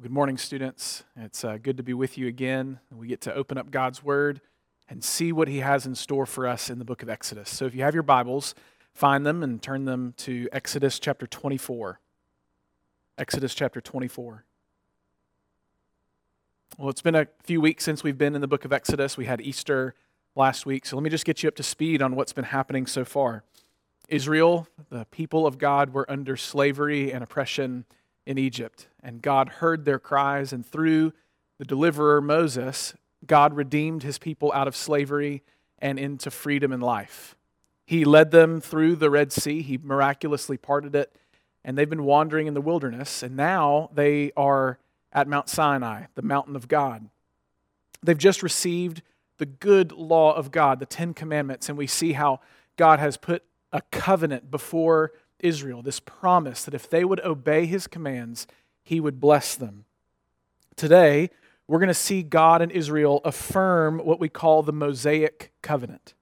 Well, 0.00 0.04
good 0.04 0.14
morning, 0.14 0.38
students. 0.38 1.04
It's 1.14 1.44
uh, 1.44 1.58
good 1.62 1.76
to 1.76 1.82
be 1.82 1.92
with 1.92 2.16
you 2.16 2.26
again. 2.26 2.80
We 2.90 3.06
get 3.06 3.20
to 3.20 3.34
open 3.34 3.58
up 3.58 3.70
God's 3.70 4.02
Word 4.02 4.40
and 4.88 5.04
see 5.04 5.30
what 5.30 5.46
He 5.46 5.58
has 5.58 5.84
in 5.84 5.94
store 5.94 6.24
for 6.24 6.46
us 6.46 6.70
in 6.70 6.78
the 6.78 6.86
book 6.86 7.02
of 7.02 7.10
Exodus. 7.10 7.50
So 7.50 7.66
if 7.66 7.74
you 7.74 7.82
have 7.82 7.92
your 7.92 8.02
Bibles, 8.02 8.54
find 8.94 9.26
them 9.26 9.42
and 9.42 9.60
turn 9.60 9.84
them 9.84 10.14
to 10.16 10.48
Exodus 10.52 10.98
chapter 10.98 11.26
24. 11.26 12.00
Exodus 13.18 13.54
chapter 13.54 13.82
24. 13.82 14.46
Well, 16.78 16.88
it's 16.88 17.02
been 17.02 17.14
a 17.14 17.26
few 17.42 17.60
weeks 17.60 17.84
since 17.84 18.02
we've 18.02 18.16
been 18.16 18.34
in 18.34 18.40
the 18.40 18.48
book 18.48 18.64
of 18.64 18.72
Exodus. 18.72 19.18
We 19.18 19.26
had 19.26 19.42
Easter 19.42 19.94
last 20.34 20.64
week, 20.64 20.86
so 20.86 20.96
let 20.96 21.02
me 21.02 21.10
just 21.10 21.26
get 21.26 21.42
you 21.42 21.48
up 21.48 21.56
to 21.56 21.62
speed 21.62 22.00
on 22.00 22.16
what's 22.16 22.32
been 22.32 22.44
happening 22.44 22.86
so 22.86 23.04
far. 23.04 23.44
Israel, 24.08 24.66
the 24.88 25.04
people 25.10 25.46
of 25.46 25.58
God, 25.58 25.92
were 25.92 26.10
under 26.10 26.38
slavery 26.38 27.12
and 27.12 27.22
oppression 27.22 27.84
in 28.30 28.38
Egypt. 28.38 28.86
And 29.02 29.20
God 29.20 29.48
heard 29.48 29.84
their 29.84 29.98
cries, 29.98 30.52
and 30.52 30.64
through 30.64 31.12
the 31.58 31.64
deliverer 31.64 32.20
Moses, 32.20 32.94
God 33.26 33.54
redeemed 33.54 34.04
his 34.04 34.18
people 34.18 34.52
out 34.52 34.68
of 34.68 34.76
slavery 34.76 35.42
and 35.80 35.98
into 35.98 36.30
freedom 36.30 36.72
and 36.72 36.80
life. 36.80 37.34
He 37.84 38.04
led 38.04 38.30
them 38.30 38.60
through 38.60 38.96
the 38.96 39.10
Red 39.10 39.32
Sea, 39.32 39.62
he 39.62 39.78
miraculously 39.78 40.56
parted 40.56 40.94
it, 40.94 41.12
and 41.64 41.76
they've 41.76 41.90
been 41.90 42.04
wandering 42.04 42.46
in 42.46 42.54
the 42.54 42.60
wilderness, 42.60 43.24
and 43.24 43.36
now 43.36 43.90
they 43.92 44.30
are 44.36 44.78
at 45.12 45.26
Mount 45.26 45.48
Sinai, 45.48 46.04
the 46.14 46.22
mountain 46.22 46.54
of 46.54 46.68
God. 46.68 47.10
They've 48.00 48.16
just 48.16 48.44
received 48.44 49.02
the 49.38 49.46
good 49.46 49.90
law 49.90 50.34
of 50.34 50.52
God, 50.52 50.78
the 50.78 50.86
Ten 50.86 51.14
Commandments, 51.14 51.68
and 51.68 51.76
we 51.76 51.88
see 51.88 52.12
how 52.12 52.38
God 52.76 53.00
has 53.00 53.16
put 53.16 53.42
a 53.72 53.82
covenant 53.90 54.52
before 54.52 55.10
Israel, 55.40 55.82
this 55.82 56.00
promise 56.00 56.64
that 56.64 56.74
if 56.74 56.88
they 56.88 57.04
would 57.04 57.20
obey 57.20 57.66
his 57.66 57.86
commands, 57.86 58.46
he 58.82 59.00
would 59.00 59.20
bless 59.20 59.54
them. 59.54 59.84
Today, 60.76 61.30
we're 61.66 61.78
going 61.78 61.88
to 61.88 61.94
see 61.94 62.22
God 62.22 62.62
and 62.62 62.72
Israel 62.72 63.20
affirm 63.24 63.98
what 64.00 64.18
we 64.18 64.28
call 64.28 64.62
the 64.62 64.72
Mosaic 64.72 65.52
covenant. 65.62 66.14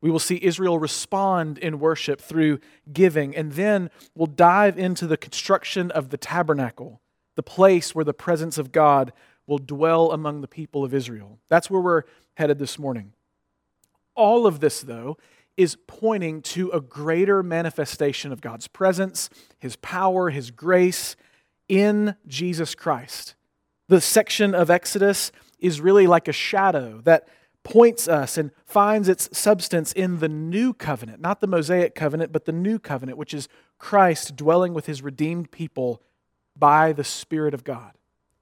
We 0.00 0.10
will 0.10 0.18
see 0.18 0.38
Israel 0.40 0.78
respond 0.78 1.58
in 1.58 1.80
worship 1.80 2.20
through 2.20 2.60
giving, 2.92 3.34
and 3.34 3.52
then 3.52 3.90
we'll 4.14 4.26
dive 4.26 4.78
into 4.78 5.06
the 5.06 5.16
construction 5.16 5.90
of 5.90 6.10
the 6.10 6.16
tabernacle, 6.16 7.00
the 7.34 7.42
place 7.42 7.94
where 7.94 8.04
the 8.04 8.14
presence 8.14 8.56
of 8.56 8.72
God 8.72 9.12
will 9.46 9.58
dwell 9.58 10.12
among 10.12 10.42
the 10.42 10.48
people 10.48 10.84
of 10.84 10.94
Israel. 10.94 11.38
That's 11.48 11.70
where 11.70 11.80
we're 11.80 12.02
headed 12.34 12.58
this 12.58 12.78
morning. 12.78 13.14
All 14.14 14.46
of 14.46 14.60
this, 14.60 14.80
though, 14.80 15.16
is 15.56 15.76
pointing 15.86 16.42
to 16.42 16.70
a 16.70 16.80
greater 16.80 17.42
manifestation 17.42 18.32
of 18.32 18.40
God's 18.40 18.68
presence, 18.68 19.30
His 19.58 19.76
power, 19.76 20.30
His 20.30 20.50
grace 20.50 21.16
in 21.68 22.16
Jesus 22.26 22.74
Christ. 22.74 23.34
The 23.88 24.00
section 24.00 24.54
of 24.54 24.70
Exodus 24.70 25.32
is 25.58 25.80
really 25.80 26.06
like 26.06 26.28
a 26.28 26.32
shadow 26.32 27.00
that 27.04 27.28
points 27.62 28.06
us 28.06 28.38
and 28.38 28.52
finds 28.64 29.08
its 29.08 29.28
substance 29.36 29.92
in 29.92 30.20
the 30.20 30.28
new 30.28 30.72
covenant, 30.72 31.20
not 31.20 31.40
the 31.40 31.46
Mosaic 31.46 31.94
covenant, 31.94 32.32
but 32.32 32.44
the 32.44 32.52
new 32.52 32.78
covenant, 32.78 33.18
which 33.18 33.34
is 33.34 33.48
Christ 33.78 34.36
dwelling 34.36 34.74
with 34.74 34.86
His 34.86 35.02
redeemed 35.02 35.50
people 35.50 36.02
by 36.54 36.92
the 36.92 37.04
Spirit 37.04 37.54
of 37.54 37.64
God. 37.64 37.92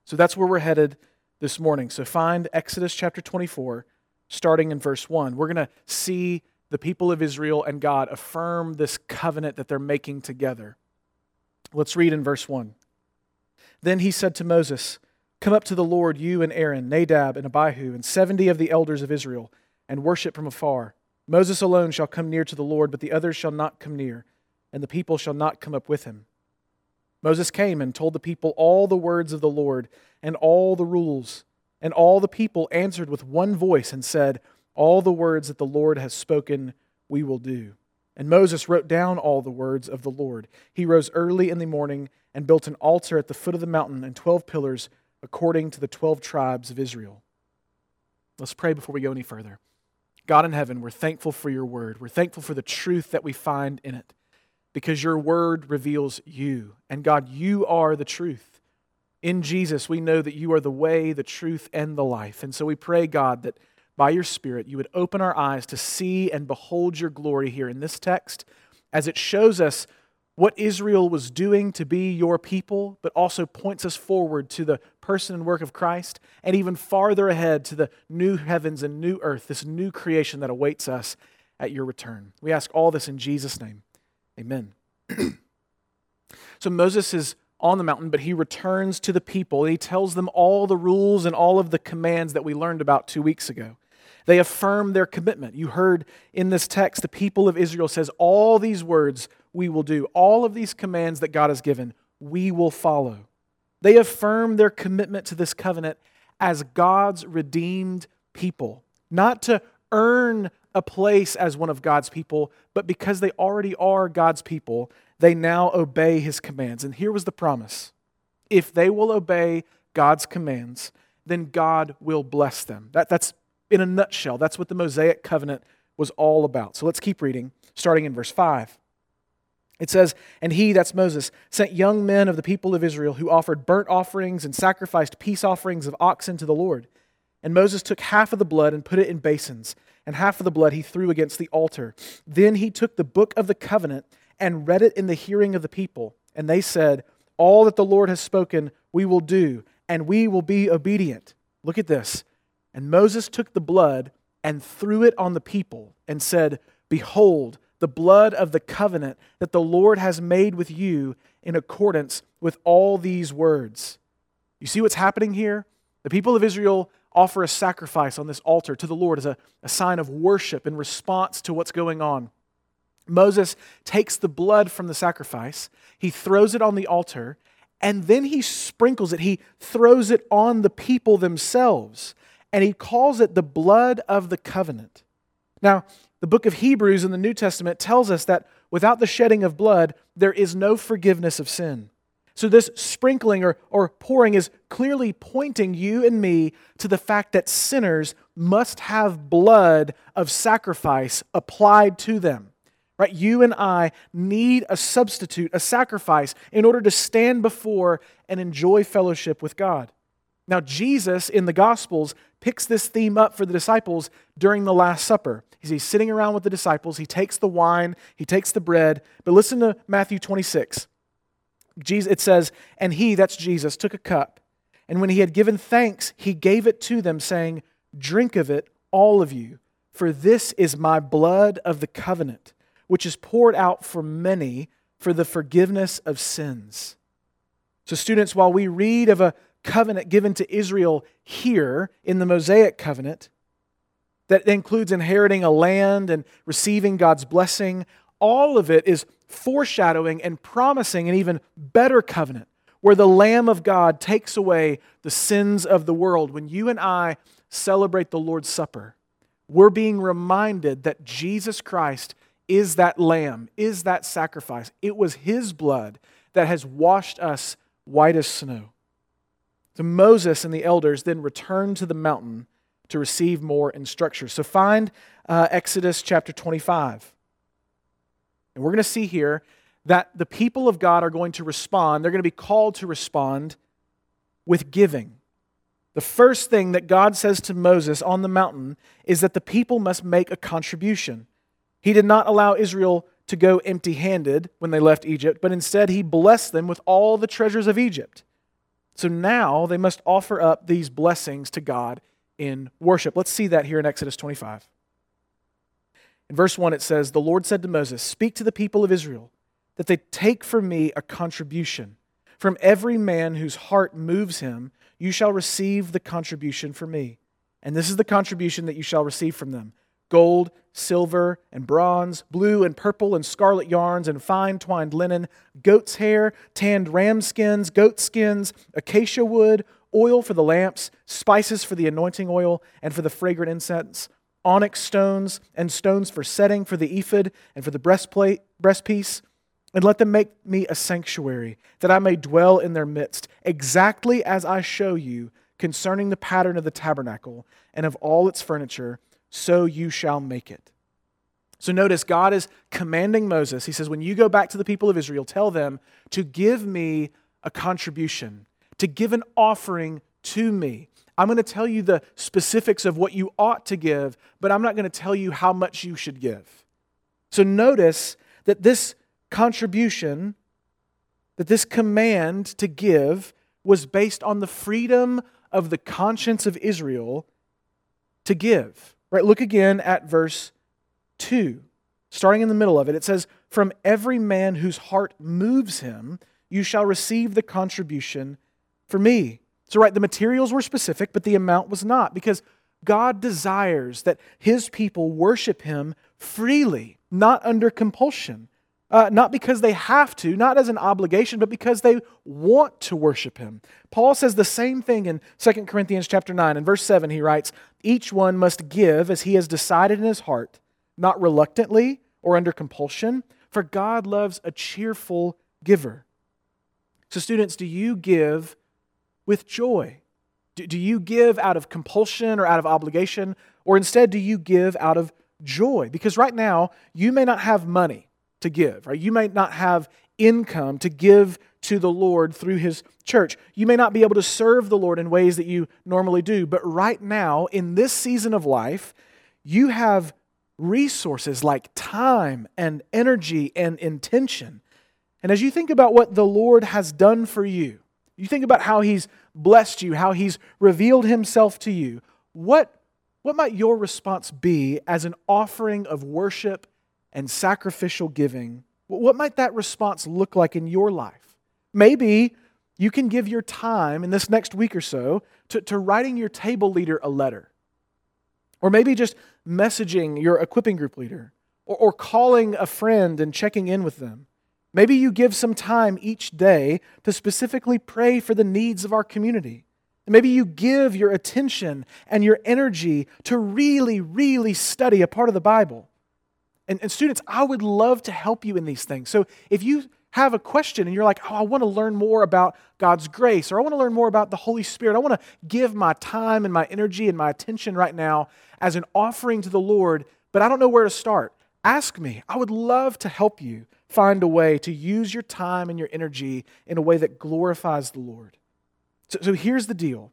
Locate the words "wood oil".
329.25-330.23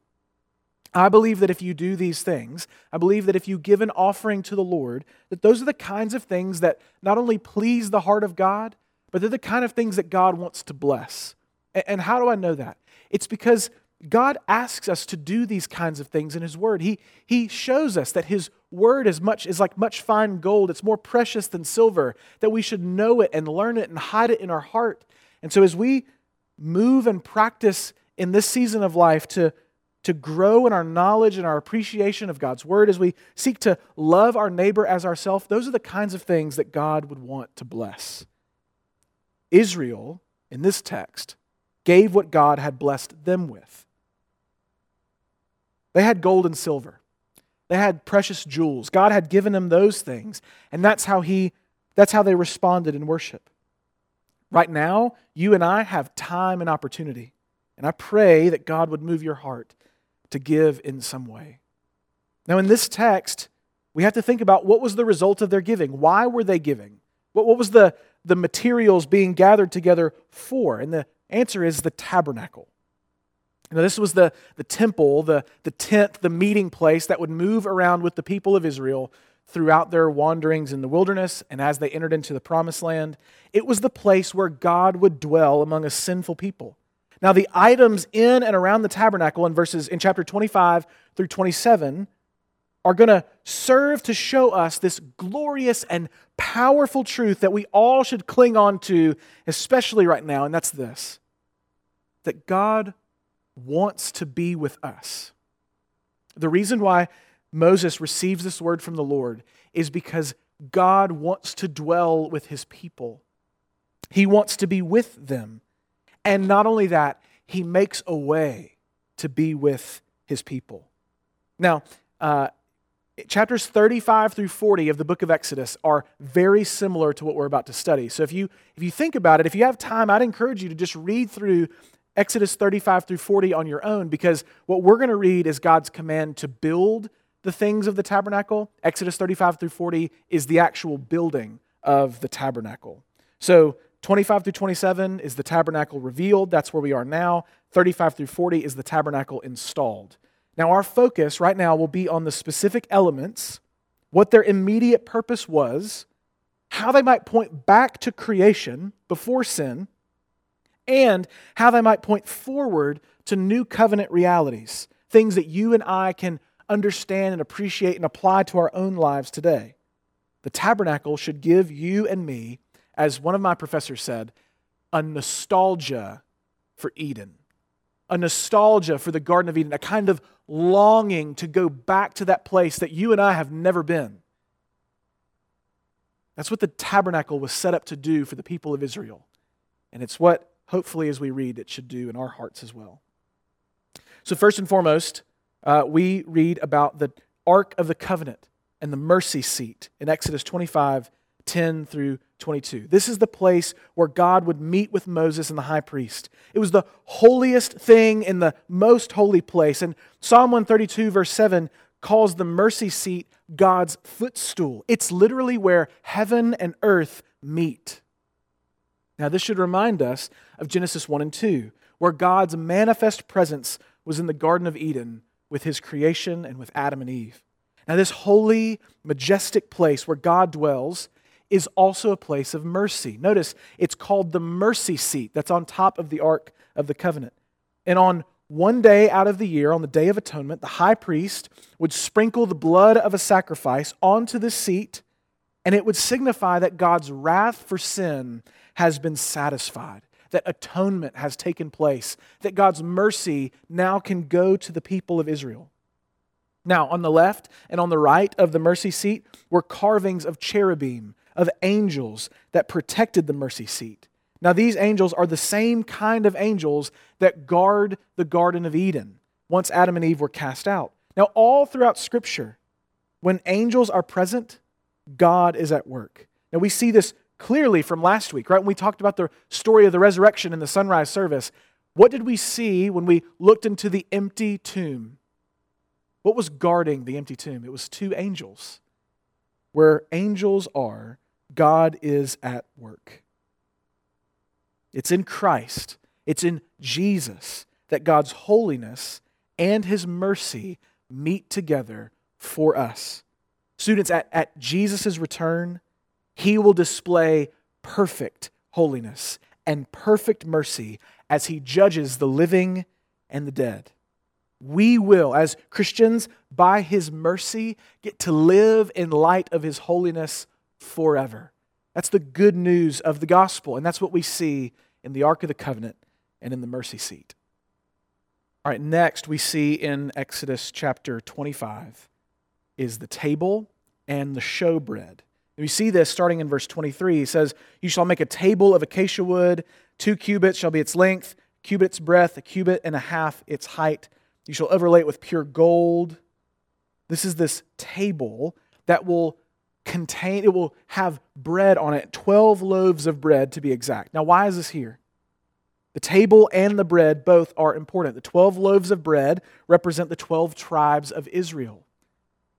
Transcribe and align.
I 0.94 1.10
believe 1.10 1.40
that 1.40 1.50
if 1.50 1.62
you 1.62 1.74
do 1.74 1.96
these 1.96 2.22
things, 2.22 2.68
I 2.92 2.98
believe 2.98 3.26
that 3.26 3.36
if 3.36 3.48
you 3.48 3.58
give 3.58 3.82
an 3.82 3.92
offering 3.92 4.44
to 4.44 4.56
the 4.56 4.64
Lord, 4.64 5.06
that 5.30 5.42
those 5.42 5.62
are 5.62 5.66
the 5.66 5.74
kinds 5.74 6.14
of 6.14 6.24
things 6.24 6.60
that 6.60 6.80
not 7.02 7.18
only 7.18 7.38
please 7.38 7.90
the 7.90 8.02
heart 8.02 8.24
of 8.24 8.36
God, 8.36 8.76
but 9.12 9.22
they're 9.22 9.30
the 9.30 9.40
kind 9.40 9.64
of 9.64 9.72
things 9.72 9.96
that 9.96 10.10
God 10.10 10.38
wants 10.38 10.64
to 10.64 10.74
bless. 10.74 11.36
And 11.74 12.02
how 12.02 12.20
do 12.20 12.28
I 12.28 12.36
know 12.36 12.56
that? 12.56 12.78
It's 13.10 13.28
because 13.28 13.70
God 14.10 14.38
asks 14.48 14.90
us 14.90 15.06
to 15.08 15.18
do 15.18 15.46
these 15.46 15.68
kinds 15.68 16.00
of 16.00 16.08
things 16.08 16.36
in 16.36 16.42
His 16.42 16.58
Word. 16.58 16.82
He, 16.82 17.00
he 17.26 17.48
shows 17.48 17.98
us 17.98 18.12
that 18.12 18.26
His 18.26 18.50
Word 18.70 19.08
is, 19.08 19.22
much, 19.22 19.46
is 19.46 19.60
like 19.60 19.78
much 19.78 20.02
fine 20.02 20.40
gold. 20.40 20.70
It's 20.70 20.84
more 20.84 20.98
precious 20.98 21.48
than 21.48 21.64
silver, 21.64 22.16
that 22.40 22.50
we 22.50 22.62
should 22.62 22.84
know 22.84 23.22
it 23.22 23.30
and 23.34 23.48
learn 23.48 23.78
it 23.78 23.90
and 23.90 24.00
hide 24.00 24.32
it 24.32 24.42
in 24.42 24.50
our 24.50 24.62
heart. 24.62 25.06
And 25.42 25.54
so 25.54 25.64
as 25.64 25.76
we 25.76 26.06
move 26.58 27.08
and 27.08 27.24
practice 27.24 27.94
in 28.18 28.32
this 28.32 28.46
season 28.46 28.84
of 28.84 28.96
life 28.96 29.28
to, 29.30 29.54
to 30.04 30.14
grow 30.14 30.66
in 30.66 30.74
our 30.74 30.84
knowledge 30.84 31.38
and 31.38 31.46
our 31.46 31.58
appreciation 31.58 32.30
of 32.30 32.40
God's 32.40 32.66
Word, 32.66 32.90
as 32.90 32.98
we 32.98 33.14
seek 33.36 33.60
to 33.60 33.78
love 33.96 34.36
our 34.36 34.50
neighbor 34.50 34.86
as 34.86 35.06
ourselves, 35.06 35.46
those 35.48 35.68
are 35.68 35.72
the 35.72 35.80
kinds 35.80 36.14
of 36.14 36.24
things 36.24 36.56
that 36.56 36.72
God 36.72 37.06
would 37.06 37.20
want 37.20 37.56
to 37.58 37.66
bless. 37.66 38.26
Israel, 39.52 40.22
in 40.50 40.62
this 40.62 40.82
text, 40.82 41.36
gave 41.84 42.16
what 42.16 42.32
God 42.32 42.58
had 42.58 42.80
blessed 42.80 43.26
them 43.26 43.48
with. 43.48 43.86
They 45.94 46.04
had 46.04 46.22
gold 46.22 46.46
and 46.46 46.58
silver. 46.58 47.02
They 47.68 47.78
had 47.78 48.06
precious 48.06 48.44
jewels. 48.44 48.90
God 48.90 49.12
had 49.12 49.30
given 49.30 49.54
them 49.54 49.70
those 49.70 50.02
things, 50.02 50.42
and 50.72 50.84
that's 50.84 51.06
how 51.06 51.22
he 51.22 51.54
that's 51.96 52.12
how 52.12 52.24
they 52.24 52.36
responded 52.36 52.96
in 52.96 53.06
worship. 53.06 53.50
Right 54.50 54.70
now, 54.70 55.16
you 55.34 55.54
and 55.54 55.64
I 55.64 55.84
have 55.84 56.16
time 56.16 56.62
and 56.62 56.70
opportunity. 56.70 57.34
And 57.78 57.86
I 57.86 57.92
pray 57.92 58.50
that 58.50 58.66
God 58.66 58.90
would 58.90 59.02
move 59.02 59.24
your 59.24 59.36
heart 59.36 59.76
to 60.32 60.40
give 60.40 60.82
in 60.84 61.02
some 61.02 61.26
way. 61.26 61.60
Now, 62.48 62.58
in 62.58 62.68
this 62.68 62.90
text, 62.90 63.50
we 63.94 64.04
have 64.04 64.14
to 64.14 64.22
think 64.22 64.42
about 64.42 64.66
what 64.66 64.82
was 64.82 64.96
the 64.96 65.06
result 65.06 65.42
of 65.42 65.50
their 65.50 65.62
giving. 65.62 66.00
Why 66.00 66.28
were 66.28 66.44
they 66.44 66.60
giving? 66.60 66.98
What, 67.34 67.46
what 67.46 67.58
was 67.58 67.72
the, 67.72 67.96
the 68.26 68.36
materials 68.36 69.06
being 69.06 69.34
gathered 69.34 69.72
together 69.72 70.14
for? 70.30 70.80
And 70.80 70.94
the 70.94 71.06
answer 71.30 71.64
is 71.64 71.82
the 71.82 71.92
tabernacle. 71.92 72.68
Now, 73.72 73.82
this 73.82 73.98
was 73.98 74.14
the, 74.14 74.34
the 74.58 74.66
temple, 74.66 75.24
the, 75.24 75.46
the 75.64 75.72
tent, 75.72 76.22
the 76.22 76.30
meeting 76.30 76.70
place 76.70 77.06
that 77.06 77.20
would 77.20 77.30
move 77.30 77.66
around 77.66 78.04
with 78.04 78.16
the 78.16 78.24
people 78.24 78.56
of 78.56 78.66
Israel 78.66 79.14
throughout 79.48 79.92
their 79.92 80.10
wanderings 80.10 80.74
in 80.74 80.82
the 80.82 80.88
wilderness 80.88 81.44
and 81.50 81.62
as 81.62 81.80
they 81.80 81.90
entered 81.90 82.14
into 82.14 82.34
the 82.34 82.42
promised 82.42 82.82
land. 82.82 83.18
It 83.54 83.66
was 83.66 83.82
the 83.82 83.90
place 83.90 84.34
where 84.34 84.50
God 84.50 84.98
would 84.98 85.20
dwell 85.20 85.62
among 85.62 85.86
a 85.86 85.90
sinful 85.90 86.36
people. 86.36 86.78
Now, 87.22 87.34
the 87.34 87.48
items 87.54 88.08
in 88.12 88.42
and 88.42 88.56
around 88.56 88.82
the 88.82 88.90
tabernacle 88.90 89.46
in 89.46 89.54
verses 89.54 89.88
in 89.88 90.00
chapter 90.00 90.24
25 90.24 90.88
through 91.16 91.28
27 91.28 92.08
are 92.84 92.94
going 92.96 93.10
to 93.10 93.24
serve 93.44 94.02
to 94.04 94.14
show 94.14 94.50
us 94.50 94.80
this 94.80 95.00
glorious 95.18 95.84
and 95.84 96.10
powerful 96.36 97.04
truth 97.04 97.42
that 97.42 97.54
we 97.54 97.66
all 97.66 98.04
should 98.04 98.26
cling 98.26 98.58
on 98.58 98.80
to, 98.80 99.16
especially 99.46 100.08
right 100.08 100.26
now, 100.26 100.46
and 100.46 100.54
that's 100.54 100.72
this 100.72 101.20
that 102.24 102.46
God 102.46 102.94
wants 103.56 104.12
to 104.12 104.28
be 104.28 104.56
with 104.56 104.78
us. 104.84 105.32
The 106.36 106.50
reason 106.50 106.80
why 106.80 107.08
Moses 107.52 108.00
receives 108.00 108.44
this 108.44 108.62
word 108.62 108.82
from 108.82 108.96
the 108.96 109.04
Lord 109.04 109.44
is 109.74 109.90
because 109.90 110.36
God 110.72 111.12
wants 111.12 111.56
to 111.56 111.68
dwell 111.68 112.30
with 112.30 112.48
his 112.48 112.66
people. 112.66 113.24
He 114.12 114.28
wants 114.28 114.56
to 114.58 114.68
be 114.68 114.84
with 114.84 115.16
them. 115.16 115.62
And 116.24 116.48
not 116.48 116.66
only 116.66 116.88
that, 116.88 117.22
he 117.46 117.64
makes 117.64 118.04
a 118.08 118.16
way 118.16 118.74
to 119.18 119.30
be 119.30 119.54
with 119.54 120.02
his 120.26 120.42
people. 120.42 120.88
Now, 121.60 121.84
uh, 122.20 122.48
chapters 123.28 123.68
35 123.68 124.34
through 124.34 124.48
40 124.48 124.90
of 124.90 124.98
the 124.98 125.06
book 125.06 125.22
of 125.22 125.30
Exodus 125.30 125.78
are 125.84 126.06
very 126.20 126.64
similar 126.64 127.14
to 127.14 127.26
what 127.26 127.36
we're 127.36 127.46
about 127.46 127.66
to 127.68 127.74
study. 127.74 128.10
So 128.10 128.24
if 128.24 128.32
you 128.32 128.50
if 128.76 128.84
you 128.84 128.92
think 128.92 129.16
about 129.16 129.40
it, 129.40 129.46
if 129.46 129.56
you 129.56 129.66
have 129.66 129.78
time, 129.78 130.10
I'd 130.10 130.22
encourage 130.22 130.64
you 130.64 130.70
to 130.70 130.76
just 130.76 130.96
read 130.96 131.30
through 131.30 131.68
Exodus 132.16 132.56
35 132.56 133.06
through 133.06 133.18
40 133.18 133.54
on 133.54 133.68
your 133.68 133.86
own 133.86 134.10
because 134.10 134.44
what 134.66 134.84
we're 134.84 134.98
going 134.98 135.10
to 135.10 135.16
read 135.16 135.48
is 135.48 135.60
God's 135.60 135.90
command 135.90 136.38
to 136.38 136.48
build 136.48 137.10
the 137.44 137.52
things 137.52 137.88
of 137.88 137.96
the 137.96 138.04
tabernacle. 138.04 138.70
Exodus 138.84 139.18
35 139.18 139.60
through 139.60 139.70
40 139.70 140.12
is 140.30 140.48
the 140.48 140.60
actual 140.60 140.98
building 140.98 141.60
of 141.84 142.20
the 142.20 142.28
tabernacle. 142.28 143.04
So 143.40 143.78
25 144.02 144.44
through 144.44 144.54
27 144.54 145.20
is 145.20 145.36
the 145.36 145.44
tabernacle 145.44 146.00
revealed. 146.00 146.50
That's 146.50 146.74
where 146.74 146.82
we 146.82 146.92
are 146.92 147.06
now. 147.06 147.46
35 147.72 148.16
through 148.16 148.28
40 148.28 148.66
is 148.66 148.76
the 148.76 148.84
tabernacle 148.84 149.40
installed. 149.42 150.18
Now, 150.58 150.72
our 150.72 150.84
focus 150.84 151.40
right 151.40 151.56
now 151.56 151.76
will 151.76 151.88
be 151.88 152.10
on 152.10 152.24
the 152.24 152.32
specific 152.32 152.88
elements, 152.90 153.60
what 154.10 154.32
their 154.32 154.44
immediate 154.44 155.06
purpose 155.06 155.48
was, 155.48 156.06
how 156.70 156.92
they 156.92 157.02
might 157.02 157.26
point 157.26 157.66
back 157.66 158.00
to 158.00 158.12
creation 158.12 158.94
before 159.08 159.44
sin, 159.44 159.88
and 160.88 161.28
how 161.56 161.70
they 161.70 161.82
might 161.82 162.02
point 162.02 162.28
forward 162.28 163.00
to 163.26 163.36
new 163.36 163.64
covenant 163.64 164.12
realities, 164.12 164.88
things 165.10 165.36
that 165.36 165.48
you 165.48 165.74
and 165.74 165.84
I 165.86 166.12
can 166.14 166.40
understand 166.68 167.34
and 167.34 167.42
appreciate 167.42 167.96
and 167.96 168.06
apply 168.06 168.44
to 168.44 168.58
our 168.58 168.72
own 168.74 168.96
lives 168.96 169.30
today. 169.30 169.76
The 170.42 170.50
tabernacle 170.50 171.18
should 171.18 171.42
give 171.42 171.72
you 171.72 172.08
and 172.08 172.26
me, 172.26 172.60
as 172.96 173.20
one 173.20 173.36
of 173.36 173.42
my 173.42 173.56
professors 173.56 174.02
said, 174.02 174.32
a 174.94 175.02
nostalgia 175.02 176.24
for 176.76 176.92
Eden 176.96 177.36
a 178.12 178.18
nostalgia 178.18 179.00
for 179.00 179.10
the 179.10 179.22
Garden 179.22 179.50
of 179.50 179.58
Eden, 179.58 179.72
a 179.72 179.80
kind 179.80 180.10
of 180.10 180.22
longing 180.48 181.34
to 181.36 181.48
go 181.48 181.70
back 181.70 182.14
to 182.16 182.26
that 182.26 182.44
place 182.44 182.78
that 182.78 182.92
you 182.92 183.14
and 183.14 183.22
I 183.22 183.32
have 183.32 183.52
never 183.52 183.82
been. 183.82 184.20
That's 186.36 186.52
what 186.52 186.60
the 186.60 186.68
tabernacle 186.68 187.40
was 187.40 187.54
set 187.54 187.74
up 187.74 187.86
to 187.86 187.96
do 187.96 188.26
for 188.26 188.36
the 188.36 188.44
people 188.44 188.74
of 188.74 188.84
Israel. 188.84 189.26
And 189.94 190.04
it's 190.04 190.20
what, 190.20 190.52
hopefully, 190.68 191.08
as 191.08 191.22
we 191.22 191.32
read, 191.32 191.58
it 191.58 191.70
should 191.70 191.88
do 191.88 192.10
in 192.10 192.18
our 192.18 192.28
hearts 192.28 192.64
as 192.64 192.74
well. 192.74 193.02
So, 194.24 194.36
first 194.36 194.60
and 194.60 194.68
foremost, 194.68 195.24
uh, 195.64 195.84
we 195.88 196.24
read 196.28 196.60
about 196.62 197.00
the 197.00 197.12
Ark 197.48 197.74
of 197.78 197.88
the 197.88 197.96
Covenant 197.96 198.50
and 198.82 198.92
the 198.92 198.98
mercy 198.98 199.42
seat 199.42 199.90
in 200.00 200.10
Exodus 200.10 200.44
25 200.44 201.10
10 201.46 201.86
through 201.86 202.20
22. 202.40 202.88
This 202.90 203.08
is 203.08 203.20
the 203.20 203.28
place 203.28 203.74
where 203.94 204.08
God 204.08 204.46
would 204.46 204.60
meet 204.60 204.92
with 204.92 205.08
Moses 205.08 205.50
and 205.50 205.58
the 205.58 205.64
high 205.64 205.82
priest. 205.82 206.30
It 206.54 206.60
was 206.60 206.72
the 206.72 206.84
holiest 207.06 207.74
thing 207.74 208.24
in 208.24 208.40
the 208.40 208.56
most 208.68 209.14
holy 209.14 209.42
place. 209.42 209.82
And 209.82 209.96
Psalm 210.20 210.52
132, 210.52 211.12
verse 211.12 211.32
7, 211.32 211.70
calls 212.02 212.36
the 212.36 212.44
mercy 212.44 212.90
seat 212.90 213.28
God's 213.56 213.98
footstool. 214.04 214.84
It's 214.88 215.12
literally 215.12 215.58
where 215.58 215.88
heaven 216.02 216.54
and 216.56 216.74
earth 216.82 217.24
meet. 217.42 218.02
Now, 219.20 219.30
this 219.30 219.42
should 219.42 219.60
remind 219.60 220.02
us 220.02 220.30
of 220.58 220.68
Genesis 220.68 221.08
1 221.08 221.22
and 221.22 221.32
2, 221.32 221.72
where 222.00 222.12
God's 222.12 222.58
manifest 222.58 223.28
presence 223.28 223.78
was 224.04 224.20
in 224.20 224.26
the 224.26 224.34
Garden 224.34 224.66
of 224.66 224.76
Eden 224.76 225.22
with 225.50 225.64
his 225.64 225.80
creation 225.80 226.44
and 226.44 226.58
with 226.58 226.72
Adam 226.74 227.02
and 227.02 227.10
Eve. 227.10 227.44
Now, 227.88 227.96
this 227.96 228.12
holy, 228.12 228.80
majestic 229.04 229.70
place 229.70 230.08
where 230.08 230.18
God 230.18 230.52
dwells 230.52 231.10
is 231.52 231.68
also 231.76 232.12
a 232.12 232.18
place 232.18 232.54
of 232.54 232.66
mercy. 232.66 233.18
Notice 233.20 233.54
it's 233.78 233.94
called 233.94 234.32
the 234.32 234.40
mercy 234.40 234.98
seat 234.98 235.32
that's 235.34 235.52
on 235.52 235.66
top 235.66 236.00
of 236.00 236.10
the 236.10 236.22
Ark 236.22 236.52
of 236.76 236.88
the 236.88 236.94
Covenant. 236.96 237.34
And 237.86 238.00
on 238.00 238.24
one 238.48 238.82
day 238.82 239.10
out 239.10 239.28
of 239.28 239.38
the 239.38 239.48
year, 239.48 239.72
on 239.72 239.82
the 239.82 239.88
Day 239.88 240.08
of 240.08 240.18
Atonement, 240.18 240.62
the 240.62 240.68
high 240.68 240.96
priest 240.96 241.50
would 241.80 241.94
sprinkle 241.94 242.46
the 242.46 242.56
blood 242.56 242.98
of 242.98 243.14
a 243.14 243.18
sacrifice 243.18 243.94
onto 244.02 244.38
the 244.38 244.52
seat, 244.52 245.02
and 245.64 245.74
it 245.74 245.86
would 245.86 245.96
signify 245.96 246.60
that 246.60 246.78
God's 246.78 247.12
wrath 247.12 247.64
for 247.68 247.78
sin 247.78 248.44
has 248.76 249.00
been 249.00 249.16
satisfied, 249.16 250.02
that 250.32 250.44
atonement 250.46 251.16
has 251.18 251.36
taken 251.36 251.70
place, 251.70 252.18
that 252.42 252.56
God's 252.56 252.84
mercy 252.84 253.52
now 253.70 254.00
can 254.00 254.28
go 254.28 254.58
to 254.58 254.72
the 254.72 254.82
people 254.82 255.20
of 255.20 255.30
Israel. 255.30 255.71
Now, 256.64 256.88
on 256.88 257.02
the 257.02 257.12
left 257.12 257.50
and 257.70 257.80
on 257.80 257.90
the 257.90 257.98
right 257.98 258.34
of 258.38 258.52
the 258.52 258.60
mercy 258.60 258.92
seat 258.92 259.26
were 259.50 259.62
carvings 259.62 260.26
of 260.26 260.40
cherubim 260.40 261.16
of 261.36 261.50
angels 261.62 262.30
that 262.52 262.68
protected 262.68 263.28
the 263.28 263.34
mercy 263.34 263.66
seat. 263.66 264.08
Now, 264.42 264.54
these 264.54 264.76
angels 264.76 265.14
are 265.14 265.28
the 265.28 265.38
same 265.38 265.84
kind 265.84 266.26
of 266.26 266.36
angels 266.38 266.92
that 267.20 267.46
guard 267.46 267.98
the 268.16 268.26
Garden 268.26 268.66
of 268.66 268.76
Eden 268.76 269.20
once 269.50 269.70
Adam 269.72 269.96
and 269.96 270.06
Eve 270.06 270.22
were 270.22 270.30
cast 270.30 270.68
out. 270.68 270.94
Now, 271.16 271.26
all 271.36 271.66
throughout 271.66 271.98
Scripture, 271.98 272.58
when 273.22 273.40
angels 273.46 273.90
are 273.90 274.04
present, 274.04 274.60
God 275.18 275.56
is 275.56 275.72
at 275.72 275.88
work. 275.88 276.28
Now, 276.52 276.60
we 276.60 276.70
see 276.70 276.92
this 276.92 277.14
clearly 277.38 277.82
from 277.82 278.02
last 278.02 278.34
week, 278.34 278.50
right? 278.50 278.60
When 278.60 278.68
we 278.68 278.76
talked 278.76 279.02
about 279.02 279.18
the 279.18 279.30
story 279.50 279.86
of 279.86 279.92
the 279.92 280.00
resurrection 280.00 280.54
in 280.54 280.60
the 280.60 280.68
sunrise 280.68 281.10
service, 281.10 281.52
what 281.94 282.12
did 282.12 282.24
we 282.24 282.38
see 282.38 282.90
when 282.90 283.06
we 283.06 283.24
looked 283.40 283.66
into 283.66 283.90
the 283.90 284.06
empty 284.12 284.58
tomb? 284.58 285.18
What 286.24 286.36
was 286.36 286.50
guarding 286.50 287.06
the 287.06 287.18
empty 287.18 287.36
tomb? 287.36 287.66
It 287.66 287.72
was 287.72 287.90
two 287.90 288.14
angels. 288.16 288.80
Where 289.72 290.04
angels 290.12 290.68
are, 290.76 291.20
God 291.54 291.98
is 292.02 292.38
at 292.44 292.66
work. 292.78 293.24
It's 294.94 295.12
in 295.12 295.24
Christ, 295.24 295.98
it's 296.26 296.44
in 296.44 296.62
Jesus 296.80 297.66
that 297.88 298.04
God's 298.04 298.32
holiness 298.32 299.22
and 299.58 299.86
his 299.86 300.06
mercy 300.06 300.80
meet 301.10 301.50
together 301.50 302.12
for 302.38 302.78
us. 302.78 303.24
Students, 303.78 304.12
at, 304.12 304.28
at 304.32 304.58
Jesus' 304.58 305.18
return, 305.18 305.80
he 306.36 306.58
will 306.58 306.74
display 306.74 307.50
perfect 307.82 308.50
holiness 308.72 309.40
and 309.66 309.92
perfect 309.92 310.46
mercy 310.46 311.00
as 311.30 311.46
he 311.46 311.60
judges 311.60 312.18
the 312.18 312.28
living 312.28 312.86
and 313.30 313.48
the 313.48 313.52
dead. 313.52 313.92
We 314.62 314.98
will, 314.98 315.34
as 315.34 315.58
Christians, 315.70 316.30
by 316.52 316.82
his 316.82 317.12
mercy, 317.12 317.78
get 318.02 318.20
to 318.20 318.32
live 318.32 318.92
in 318.96 319.10
light 319.10 319.50
of 319.52 319.64
his 319.64 319.80
holiness 319.80 320.46
forever. 320.80 321.52
That's 321.96 322.10
the 322.10 322.20
good 322.20 322.56
news 322.56 323.00
of 323.02 323.20
the 323.20 323.26
gospel, 323.26 323.76
and 323.76 323.86
that's 323.86 324.00
what 324.00 324.12
we 324.12 324.22
see 324.22 324.74
in 325.04 325.14
the 325.14 325.24
Ark 325.24 325.44
of 325.44 325.48
the 325.48 325.54
Covenant 325.54 325.98
and 326.42 326.54
in 326.54 326.62
the 326.62 326.68
mercy 326.68 326.98
seat. 326.98 327.36
All 328.64 328.72
right, 328.72 328.80
next 328.80 329.28
we 329.28 329.38
see 329.38 329.74
in 329.74 330.12
Exodus 330.16 330.72
chapter 330.72 331.20
25 331.20 332.08
is 332.78 333.00
the 333.00 333.08
table 333.08 333.70
and 334.08 334.36
the 334.36 334.42
showbread. 334.42 335.20
We 335.58 335.68
see 335.68 335.90
this 335.90 336.10
starting 336.10 336.40
in 336.40 336.50
verse 336.50 336.66
23. 336.68 337.18
He 337.18 337.26
says, 337.26 337.54
You 337.82 337.90
shall 337.90 338.06
make 338.06 338.20
a 338.20 338.26
table 338.26 338.74
of 338.74 338.82
acacia 338.82 339.24
wood, 339.24 339.64
two 339.98 340.16
cubits 340.16 340.58
shall 340.58 340.72
be 340.72 340.80
its 340.80 340.96
length, 340.96 341.36
cubit's 341.64 342.00
breadth, 342.00 342.38
a 342.38 342.42
cubit 342.42 342.82
and 342.84 342.96
a 342.96 343.00
half 343.00 343.44
its 343.48 343.66
height. 343.66 344.10
You 344.52 344.56
shall 344.56 344.68
overlay 344.70 345.00
it 345.00 345.08
with 345.08 345.22
pure 345.22 345.46
gold. 345.46 346.18
This 347.08 347.24
is 347.24 347.36
this 347.36 347.64
table 347.78 348.54
that 348.86 349.06
will 349.06 349.38
contain, 349.86 350.44
it 350.44 350.54
will 350.54 350.76
have 350.88 351.22
bread 351.38 351.78
on 351.78 351.94
it, 351.94 352.12
12 352.12 352.62
loaves 352.62 353.08
of 353.08 353.22
bread 353.22 353.54
to 353.54 353.62
be 353.62 353.72
exact. 353.72 354.14
Now, 354.14 354.24
why 354.24 354.48
is 354.48 354.58
this 354.58 354.72
here? 354.72 355.00
The 355.94 356.02
table 356.02 356.50
and 356.52 356.78
the 356.78 356.84
bread 356.84 357.24
both 357.24 357.54
are 357.56 357.74
important. 357.74 358.16
The 358.16 358.20
12 358.20 358.58
loaves 358.58 358.92
of 358.92 359.04
bread 359.04 359.42
represent 359.70 360.10
the 360.10 360.18
12 360.18 360.54
tribes 360.54 361.14
of 361.14 361.30
Israel. 361.30 361.86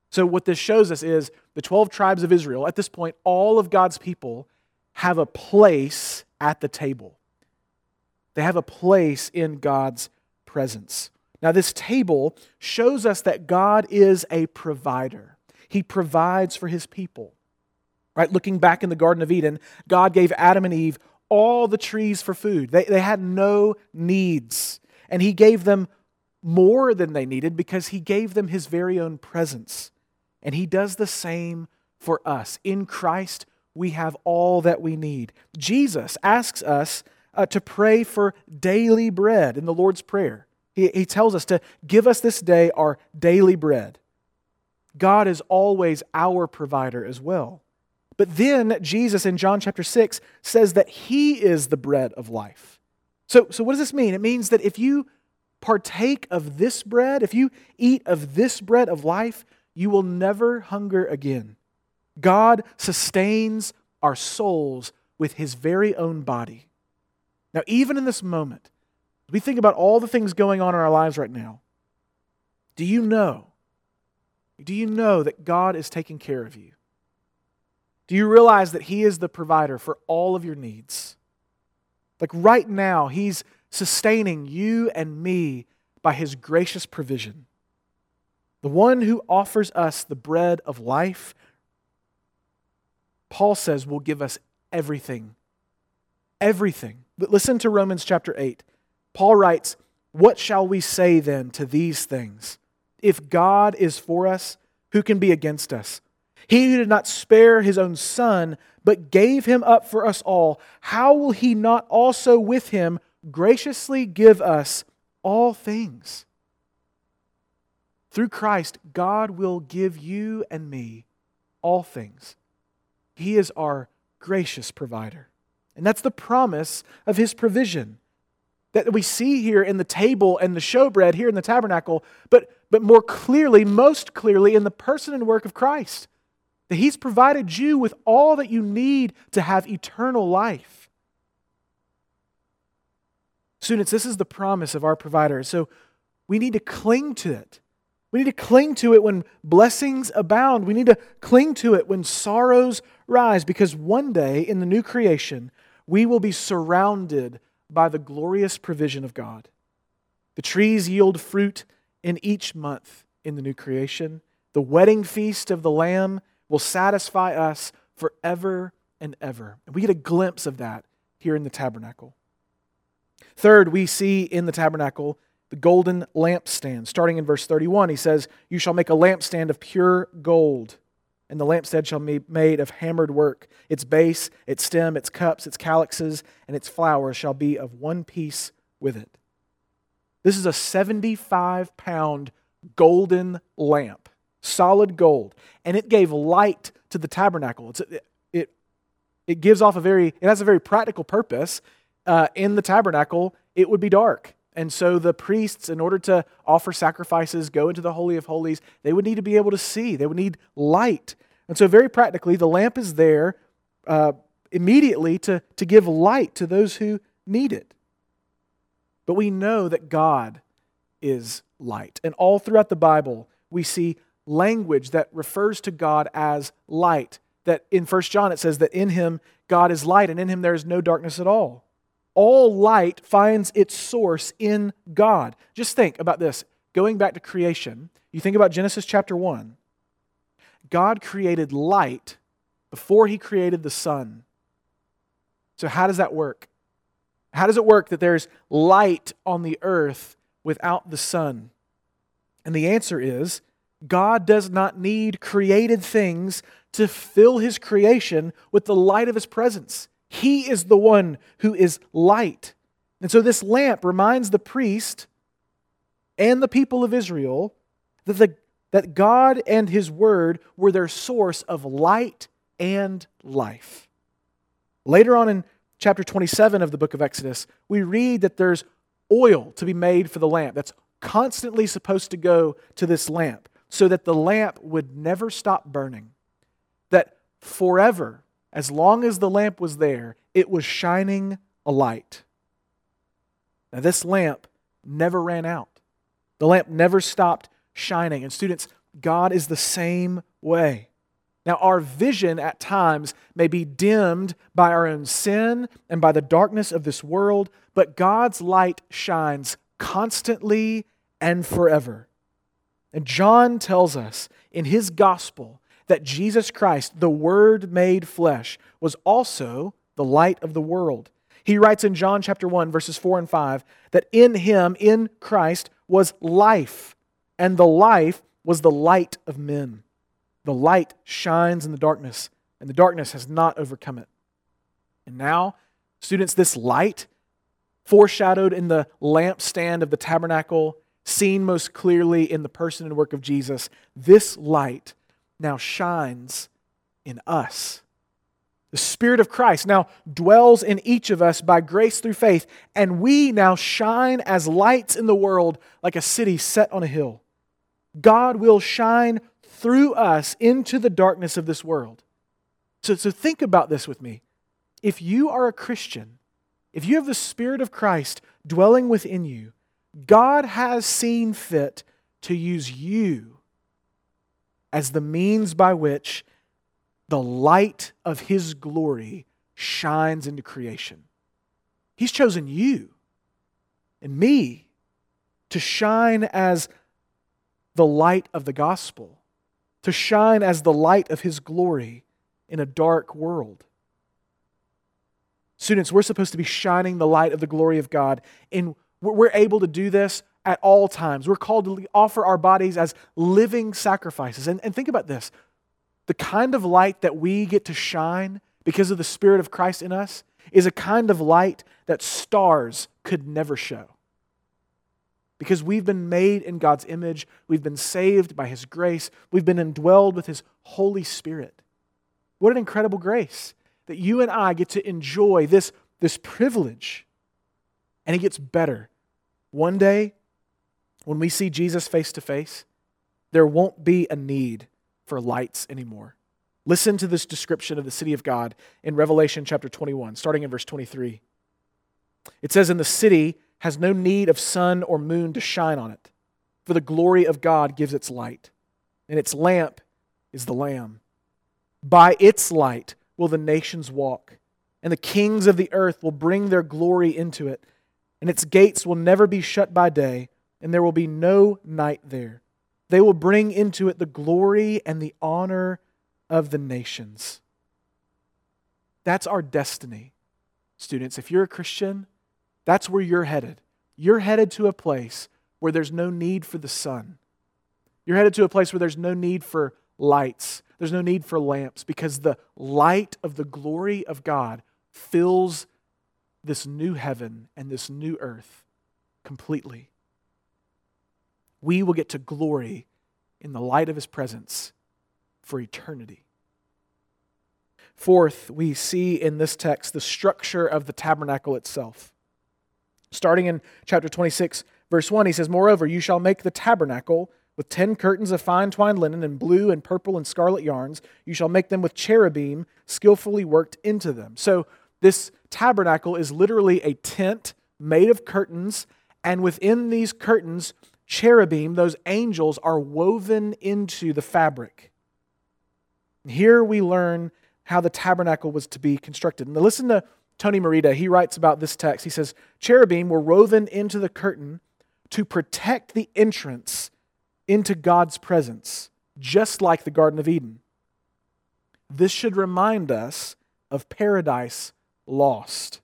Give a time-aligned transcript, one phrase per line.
[0.08, 3.58] So, what this shows us is the 12 tribes of Israel, at this point, all
[3.58, 4.48] of God's people
[4.94, 7.18] have a place at the table.
[8.32, 10.08] They have a place in God's
[10.46, 11.10] presence.
[11.42, 15.36] Now, this table shows us that God is a provider.
[15.68, 17.34] He provides for his people.
[18.14, 18.32] Right?
[18.32, 19.58] Looking back in the Garden of Eden,
[19.88, 22.70] God gave Adam and Eve all the trees for food.
[22.70, 24.80] They, they had no needs.
[25.08, 25.88] And he gave them
[26.42, 29.90] more than they needed because he gave them his very own presence.
[30.42, 31.68] And he does the same
[31.98, 32.58] for us.
[32.64, 35.32] In Christ, we have all that we need.
[35.56, 37.02] Jesus asks us
[37.34, 40.46] uh, to pray for daily bread in the Lord's Prayer.
[40.74, 43.98] He, he tells us to give us this day our daily bread.
[44.96, 47.62] God is always our provider as well.
[48.16, 52.78] But then Jesus in John chapter 6 says that he is the bread of life.
[53.26, 54.14] So, so what does this mean?
[54.14, 55.06] It means that if you
[55.60, 60.60] partake of this bread, if you eat of this bread of life, you will never
[60.60, 61.56] hunger again.
[62.20, 66.68] God sustains our souls with his very own body.
[67.54, 68.70] Now, even in this moment,
[69.32, 71.60] we think about all the things going on in our lives right now.
[72.76, 73.48] Do you know
[74.62, 76.72] do you know that God is taking care of you?
[78.06, 81.16] Do you realize that He is the provider for all of your needs?
[82.20, 85.66] Like right now, He's sustaining you and me
[86.02, 87.46] by His gracious provision.
[88.60, 91.34] The one who offers us the bread of life,
[93.28, 94.38] Paul says, will give us
[94.70, 95.34] everything.
[96.40, 97.04] Everything.
[97.18, 98.62] But listen to Romans chapter 8.
[99.14, 99.76] Paul writes,
[100.12, 102.58] What shall we say then to these things?
[103.00, 104.56] If God is for us,
[104.92, 106.00] who can be against us?
[106.46, 110.60] He who did not spare his own son, but gave him up for us all,
[110.80, 112.98] how will he not also with him
[113.30, 114.84] graciously give us
[115.22, 116.26] all things?
[118.10, 121.06] Through Christ, God will give you and me
[121.62, 122.36] all things.
[123.14, 125.28] He is our gracious provider.
[125.74, 127.98] And that's the promise of his provision
[128.72, 132.50] that we see here in the table and the showbread here in the tabernacle, but,
[132.70, 136.08] but more clearly, most clearly, in the person and work of Christ.
[136.68, 140.88] That He's provided you with all that you need to have eternal life.
[143.60, 145.42] Students, this is the promise of our provider.
[145.42, 145.68] So
[146.26, 147.60] we need to cling to it.
[148.10, 150.66] We need to cling to it when blessings abound.
[150.66, 154.82] We need to cling to it when sorrows rise, because one day in the new
[154.82, 155.50] creation,
[155.86, 157.38] we will be surrounded
[157.72, 159.48] by the glorious provision of God.
[160.34, 161.64] The trees yield fruit
[162.02, 164.20] in each month in the new creation.
[164.52, 169.58] The wedding feast of the Lamb will satisfy us forever and ever.
[169.66, 170.84] And we get a glimpse of that
[171.18, 172.14] here in the tabernacle.
[173.36, 175.18] Third, we see in the tabernacle
[175.50, 176.86] the golden lampstand.
[176.86, 180.78] Starting in verse 31, he says, You shall make a lampstand of pure gold
[181.32, 183.48] and the lampstand shall be made of hammered work.
[183.70, 188.04] Its base, its stem, its cups, its calyxes, and its flowers shall be of one
[188.04, 189.16] piece with it.
[190.24, 192.32] This is a 75 pound
[192.76, 194.10] golden lamp,
[194.42, 197.70] solid gold, and it gave light to the tabernacle.
[197.70, 198.50] It's, it, it,
[199.26, 201.62] it gives off a very, it has a very practical purpose.
[202.04, 204.34] Uh, in the tabernacle, it would be dark.
[204.54, 208.60] And so the priests, in order to offer sacrifices, go into the Holy of Holies,
[208.82, 209.96] they would need to be able to see.
[209.96, 211.14] They would need light.
[211.48, 213.36] And so, very practically, the lamp is there
[213.86, 214.12] uh,
[214.50, 217.74] immediately to, to give light to those who need it.
[219.06, 220.40] But we know that God
[221.00, 222.00] is light.
[222.04, 227.18] And all throughout the Bible, we see language that refers to God as light.
[227.44, 230.42] That in 1 John it says that in him God is light, and in him
[230.42, 231.64] there is no darkness at all.
[232.14, 235.36] All light finds its source in God.
[235.54, 236.44] Just think about this.
[236.72, 239.56] Going back to creation, you think about Genesis chapter 1.
[240.70, 242.16] God created light
[242.70, 244.24] before he created the sun.
[245.56, 246.48] So, how does that work?
[247.32, 251.50] How does it work that there's light on the earth without the sun?
[252.44, 253.40] And the answer is
[253.86, 259.26] God does not need created things to fill his creation with the light of his
[259.26, 259.88] presence.
[260.12, 262.52] He is the one who is light.
[263.00, 265.06] And so this lamp reminds the priest
[266.18, 267.54] and the people of Israel
[268.04, 268.36] that, the,
[268.72, 272.28] that God and his word were their source of light
[272.60, 273.88] and life.
[274.84, 275.44] Later on in
[275.78, 278.64] chapter 27 of the book of Exodus, we read that there's
[279.10, 283.48] oil to be made for the lamp that's constantly supposed to go to this lamp
[283.70, 286.10] so that the lamp would never stop burning.
[286.90, 288.21] That forever,
[288.52, 292.22] as long as the lamp was there, it was shining a light.
[293.72, 294.46] Now, this lamp
[294.84, 295.80] never ran out.
[296.38, 298.22] The lamp never stopped shining.
[298.22, 298.68] And, students,
[299.00, 300.88] God is the same way.
[301.46, 306.20] Now, our vision at times may be dimmed by our own sin and by the
[306.20, 310.86] darkness of this world, but God's light shines constantly
[311.20, 312.08] and forever.
[312.92, 318.96] And John tells us in his gospel that Jesus Christ, the Word made flesh, was
[319.04, 321.10] also the light of the world.
[321.44, 325.70] He writes in John chapter 1, verses 4 and 5, that in him, in Christ,
[325.88, 326.96] was life,
[327.38, 329.82] and the life was the light of men.
[330.44, 334.08] The light shines in the darkness, and the darkness has not overcome it.
[335.06, 335.56] And now,
[336.00, 337.06] students, this light,
[337.84, 343.12] foreshadowed in the lampstand of the tabernacle, seen most clearly in the person and work
[343.12, 344.94] of Jesus, this light
[345.42, 346.48] now shines
[347.04, 347.82] in us.
[348.70, 353.00] The Spirit of Christ now dwells in each of us by grace through faith, and
[353.00, 357.20] we now shine as lights in the world like a city set on a hill.
[358.00, 362.02] God will shine through us into the darkness of this world.
[362.82, 364.22] So, so think about this with me.
[364.82, 366.18] If you are a Christian,
[366.72, 369.52] if you have the Spirit of Christ dwelling within you,
[370.06, 371.84] God has seen fit
[372.22, 373.38] to use you
[374.72, 376.24] as the means by which
[377.08, 381.04] the light of His glory shines into creation.
[381.96, 382.90] He's chosen you
[384.00, 384.66] and me
[385.50, 386.68] to shine as
[387.74, 389.18] the light of the gospel
[389.82, 392.04] to shine as the light of His glory
[392.48, 393.64] in a dark world.
[395.56, 399.30] Students, we're supposed to be shining the light of the glory of God, and we're
[399.34, 401.28] able to do this at all times.
[401.28, 404.48] We're called to offer our bodies as living sacrifices.
[404.48, 405.30] And, and think about this
[406.06, 409.82] the kind of light that we get to shine because of the Spirit of Christ
[409.82, 413.88] in us is a kind of light that stars could never show
[415.42, 419.56] because we've been made in God's image, we've been saved by His grace, we've been
[419.56, 421.62] indwelled with His Holy Spirit.
[422.38, 423.52] What an incredible grace
[423.86, 427.06] that you and I get to enjoy this, this privilege.
[428.06, 428.88] And it gets better.
[429.50, 430.14] One day,
[431.04, 432.64] when we see Jesus face to face,
[433.32, 434.68] there won't be a need
[435.06, 436.16] for lights anymore.
[436.64, 440.50] Listen to this description of the city of God in Revelation chapter 21, starting in
[440.50, 441.20] verse 23.
[442.40, 445.92] It says, In the city, has no need of sun or moon to shine on
[445.92, 446.10] it,
[446.64, 448.50] for the glory of God gives its light,
[449.08, 449.80] and its lamp
[450.32, 451.00] is the Lamb.
[451.82, 454.38] By its light will the nations walk,
[454.82, 457.64] and the kings of the earth will bring their glory into it,
[458.20, 460.28] and its gates will never be shut by day,
[460.62, 462.40] and there will be no night there.
[462.88, 465.80] They will bring into it the glory and the honor
[466.30, 467.40] of the nations.
[469.04, 470.12] That's our destiny.
[470.76, 472.06] Students, if you're a Christian,
[472.64, 473.60] that's where you're headed.
[473.96, 477.18] You're headed to a place where there's no need for the sun.
[478.04, 480.62] You're headed to a place where there's no need for lights.
[480.78, 485.66] There's no need for lamps because the light of the glory of God fills
[486.42, 488.64] this new heaven and this new earth
[489.24, 489.91] completely.
[491.62, 492.86] We will get to glory
[493.40, 494.72] in the light of his presence
[495.42, 496.24] for eternity.
[497.94, 502.12] Fourth, we see in this text the structure of the tabernacle itself.
[503.10, 507.68] Starting in chapter 26, verse 1, he says, Moreover, you shall make the tabernacle with
[507.68, 511.02] ten curtains of fine twined linen and blue and purple and scarlet yarns.
[511.24, 514.36] You shall make them with cherubim skillfully worked into them.
[514.36, 514.66] So,
[515.00, 518.86] this tabernacle is literally a tent made of curtains,
[519.22, 520.72] and within these curtains,
[521.12, 524.90] cherubim, those angels, are woven into the fabric.
[526.26, 527.30] Here we learn
[527.64, 529.46] how the tabernacle was to be constructed.
[529.46, 530.02] Now, listen to
[530.38, 530.94] Tony Merida.
[530.94, 532.04] He writes about this text.
[532.04, 534.60] He says, Cherubim were woven into the curtain
[535.10, 536.90] to protect the entrance
[537.46, 540.60] into God's presence, just like the Garden of Eden.
[541.90, 543.36] This should remind us
[543.70, 544.72] of paradise
[545.06, 545.82] lost.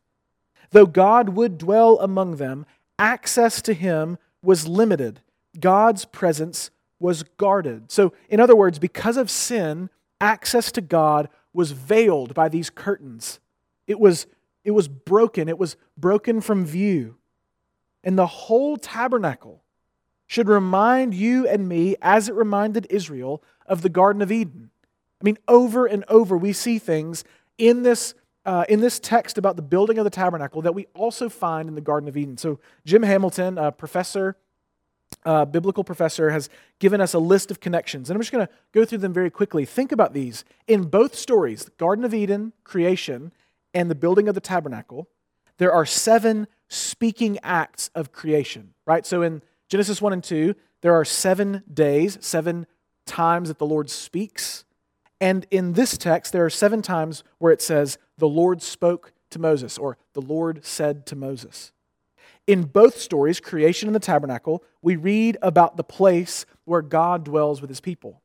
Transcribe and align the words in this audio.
Though 0.71 0.87
God 0.87 1.31
would 1.31 1.59
dwell 1.59 1.99
among 2.01 2.37
them, 2.37 2.65
access 2.99 3.61
to 3.61 3.75
him 3.75 4.17
was 4.43 4.67
limited. 4.67 5.21
God's 5.59 6.05
presence 6.05 6.71
was 7.01 7.23
guarded. 7.23 7.91
So, 7.91 8.13
in 8.29 8.41
other 8.41 8.57
words, 8.57 8.79
because 8.79 9.17
of 9.17 9.31
sin, 9.31 9.91
access 10.21 10.73
to 10.73 10.81
God 10.81 11.29
was 11.53 11.73
veiled 11.73 12.35
by 12.35 12.49
these 12.49 12.71
curtains. 12.71 13.41
It 13.87 13.99
was, 13.99 14.27
it 14.65 14.73
was 14.73 14.89
broken, 14.89 15.49
it 15.49 15.59
was 15.59 15.77
broken 15.97 16.41
from 16.41 16.65
view. 16.65 17.17
And 18.05 18.19
the 18.19 18.27
whole 18.27 18.77
tabernacle 18.77 19.63
should 20.27 20.49
remind 20.49 21.15
you 21.15 21.49
and 21.49 21.69
me, 21.69 21.97
as 22.03 22.29
it 22.29 22.35
reminded 22.35 22.87
Israel, 22.91 23.43
of 23.67 23.83
the 23.83 23.89
Garden 23.89 24.23
of 24.23 24.31
Eden. 24.31 24.71
I 25.21 25.25
mean, 25.25 25.39
over 25.49 25.87
and 25.87 26.05
over, 26.09 26.37
we 26.37 26.53
see 26.53 26.79
things 26.79 27.25
in 27.57 27.83
this, 27.83 28.15
uh, 28.49 28.65
in 28.67 28.81
this 28.81 28.99
text 28.99 29.37
about 29.37 29.57
the 29.57 29.63
building 29.63 29.99
of 29.99 30.05
the 30.05 30.11
tabernacle 30.11 30.63
that 30.63 30.75
we 30.75 30.87
also 30.95 31.29
find 31.29 31.69
in 31.69 31.75
the 31.75 31.83
Garden 31.83 32.09
of 32.09 32.17
Eden. 32.17 32.39
So, 32.39 32.59
Jim 32.87 33.03
Hamilton, 33.03 33.59
a 33.59 33.71
professor, 33.71 34.39
uh, 35.27 35.45
biblical 35.45 35.85
professor, 35.85 36.31
has 36.31 36.49
given 36.79 36.99
us 36.99 37.13
a 37.13 37.19
list 37.19 37.51
of 37.51 37.61
connections. 37.61 38.09
And 38.09 38.17
I'm 38.17 38.23
just 38.23 38.33
going 38.33 38.47
to 38.47 38.53
go 38.73 38.87
through 38.87 38.99
them 38.99 39.13
very 39.13 39.29
quickly. 39.29 39.67
Think 39.67 39.93
about 39.93 40.15
these. 40.15 40.47
In 40.67 40.85
both 40.85 41.15
stories, 41.15 41.67
the 41.67 41.73
Garden 41.73 42.07
of 42.07 42.15
Eden, 42.15 42.55
creation, 42.65 43.33
and 43.75 43.91
the 43.91 43.95
building 43.95 44.29
of 44.29 44.35
the 44.35 44.41
tabernacle, 44.41 45.09
there 45.59 45.73
are 45.75 45.85
seven 45.85 46.47
speaking 46.69 47.39
acts 47.43 47.91
of 47.95 48.13
creation, 48.13 48.73
right? 48.87 49.05
So 49.05 49.21
in 49.21 49.43
Genesis 49.69 50.01
1 50.01 50.15
and 50.15 50.25
2, 50.25 50.55
there 50.81 50.95
are 50.95 51.05
seven 51.05 51.65
days, 51.71 52.17
seven 52.23 52.67
times 53.05 53.49
that 53.49 53.59
the 53.59 53.67
Lord 53.67 53.91
speaks. 53.91 54.65
And 55.21 55.47
in 55.51 55.75
this 55.75 55.99
text, 55.99 56.33
there 56.33 56.47
are 56.47 56.51
seven 56.51 56.81
times 56.81 57.25
where 57.37 57.53
it 57.53 57.61
says, 57.61 57.99
the 58.19 58.29
Lord 58.29 58.63
spoke 58.63 59.13
to 59.31 59.39
Moses, 59.39 59.79
or 59.79 59.97
the 60.13 60.21
Lord 60.21 60.65
said 60.65 61.07
to 61.07 61.17
Moses. 61.17 61.73
In 62.47 62.65
both 62.65 62.99
stories, 62.99 63.41
creation 63.41 63.89
and 63.89 63.95
the 63.95 64.01
tabernacle, 64.01 64.65
we 64.83 64.97
read 64.97 65.37
about 65.43 65.77
the 65.77 65.85
place 65.85 66.47
where 66.65 66.83
God 66.83 67.25
dwells 67.25 67.61
with 67.61 67.71
his 67.71 67.81
people. 67.81 68.23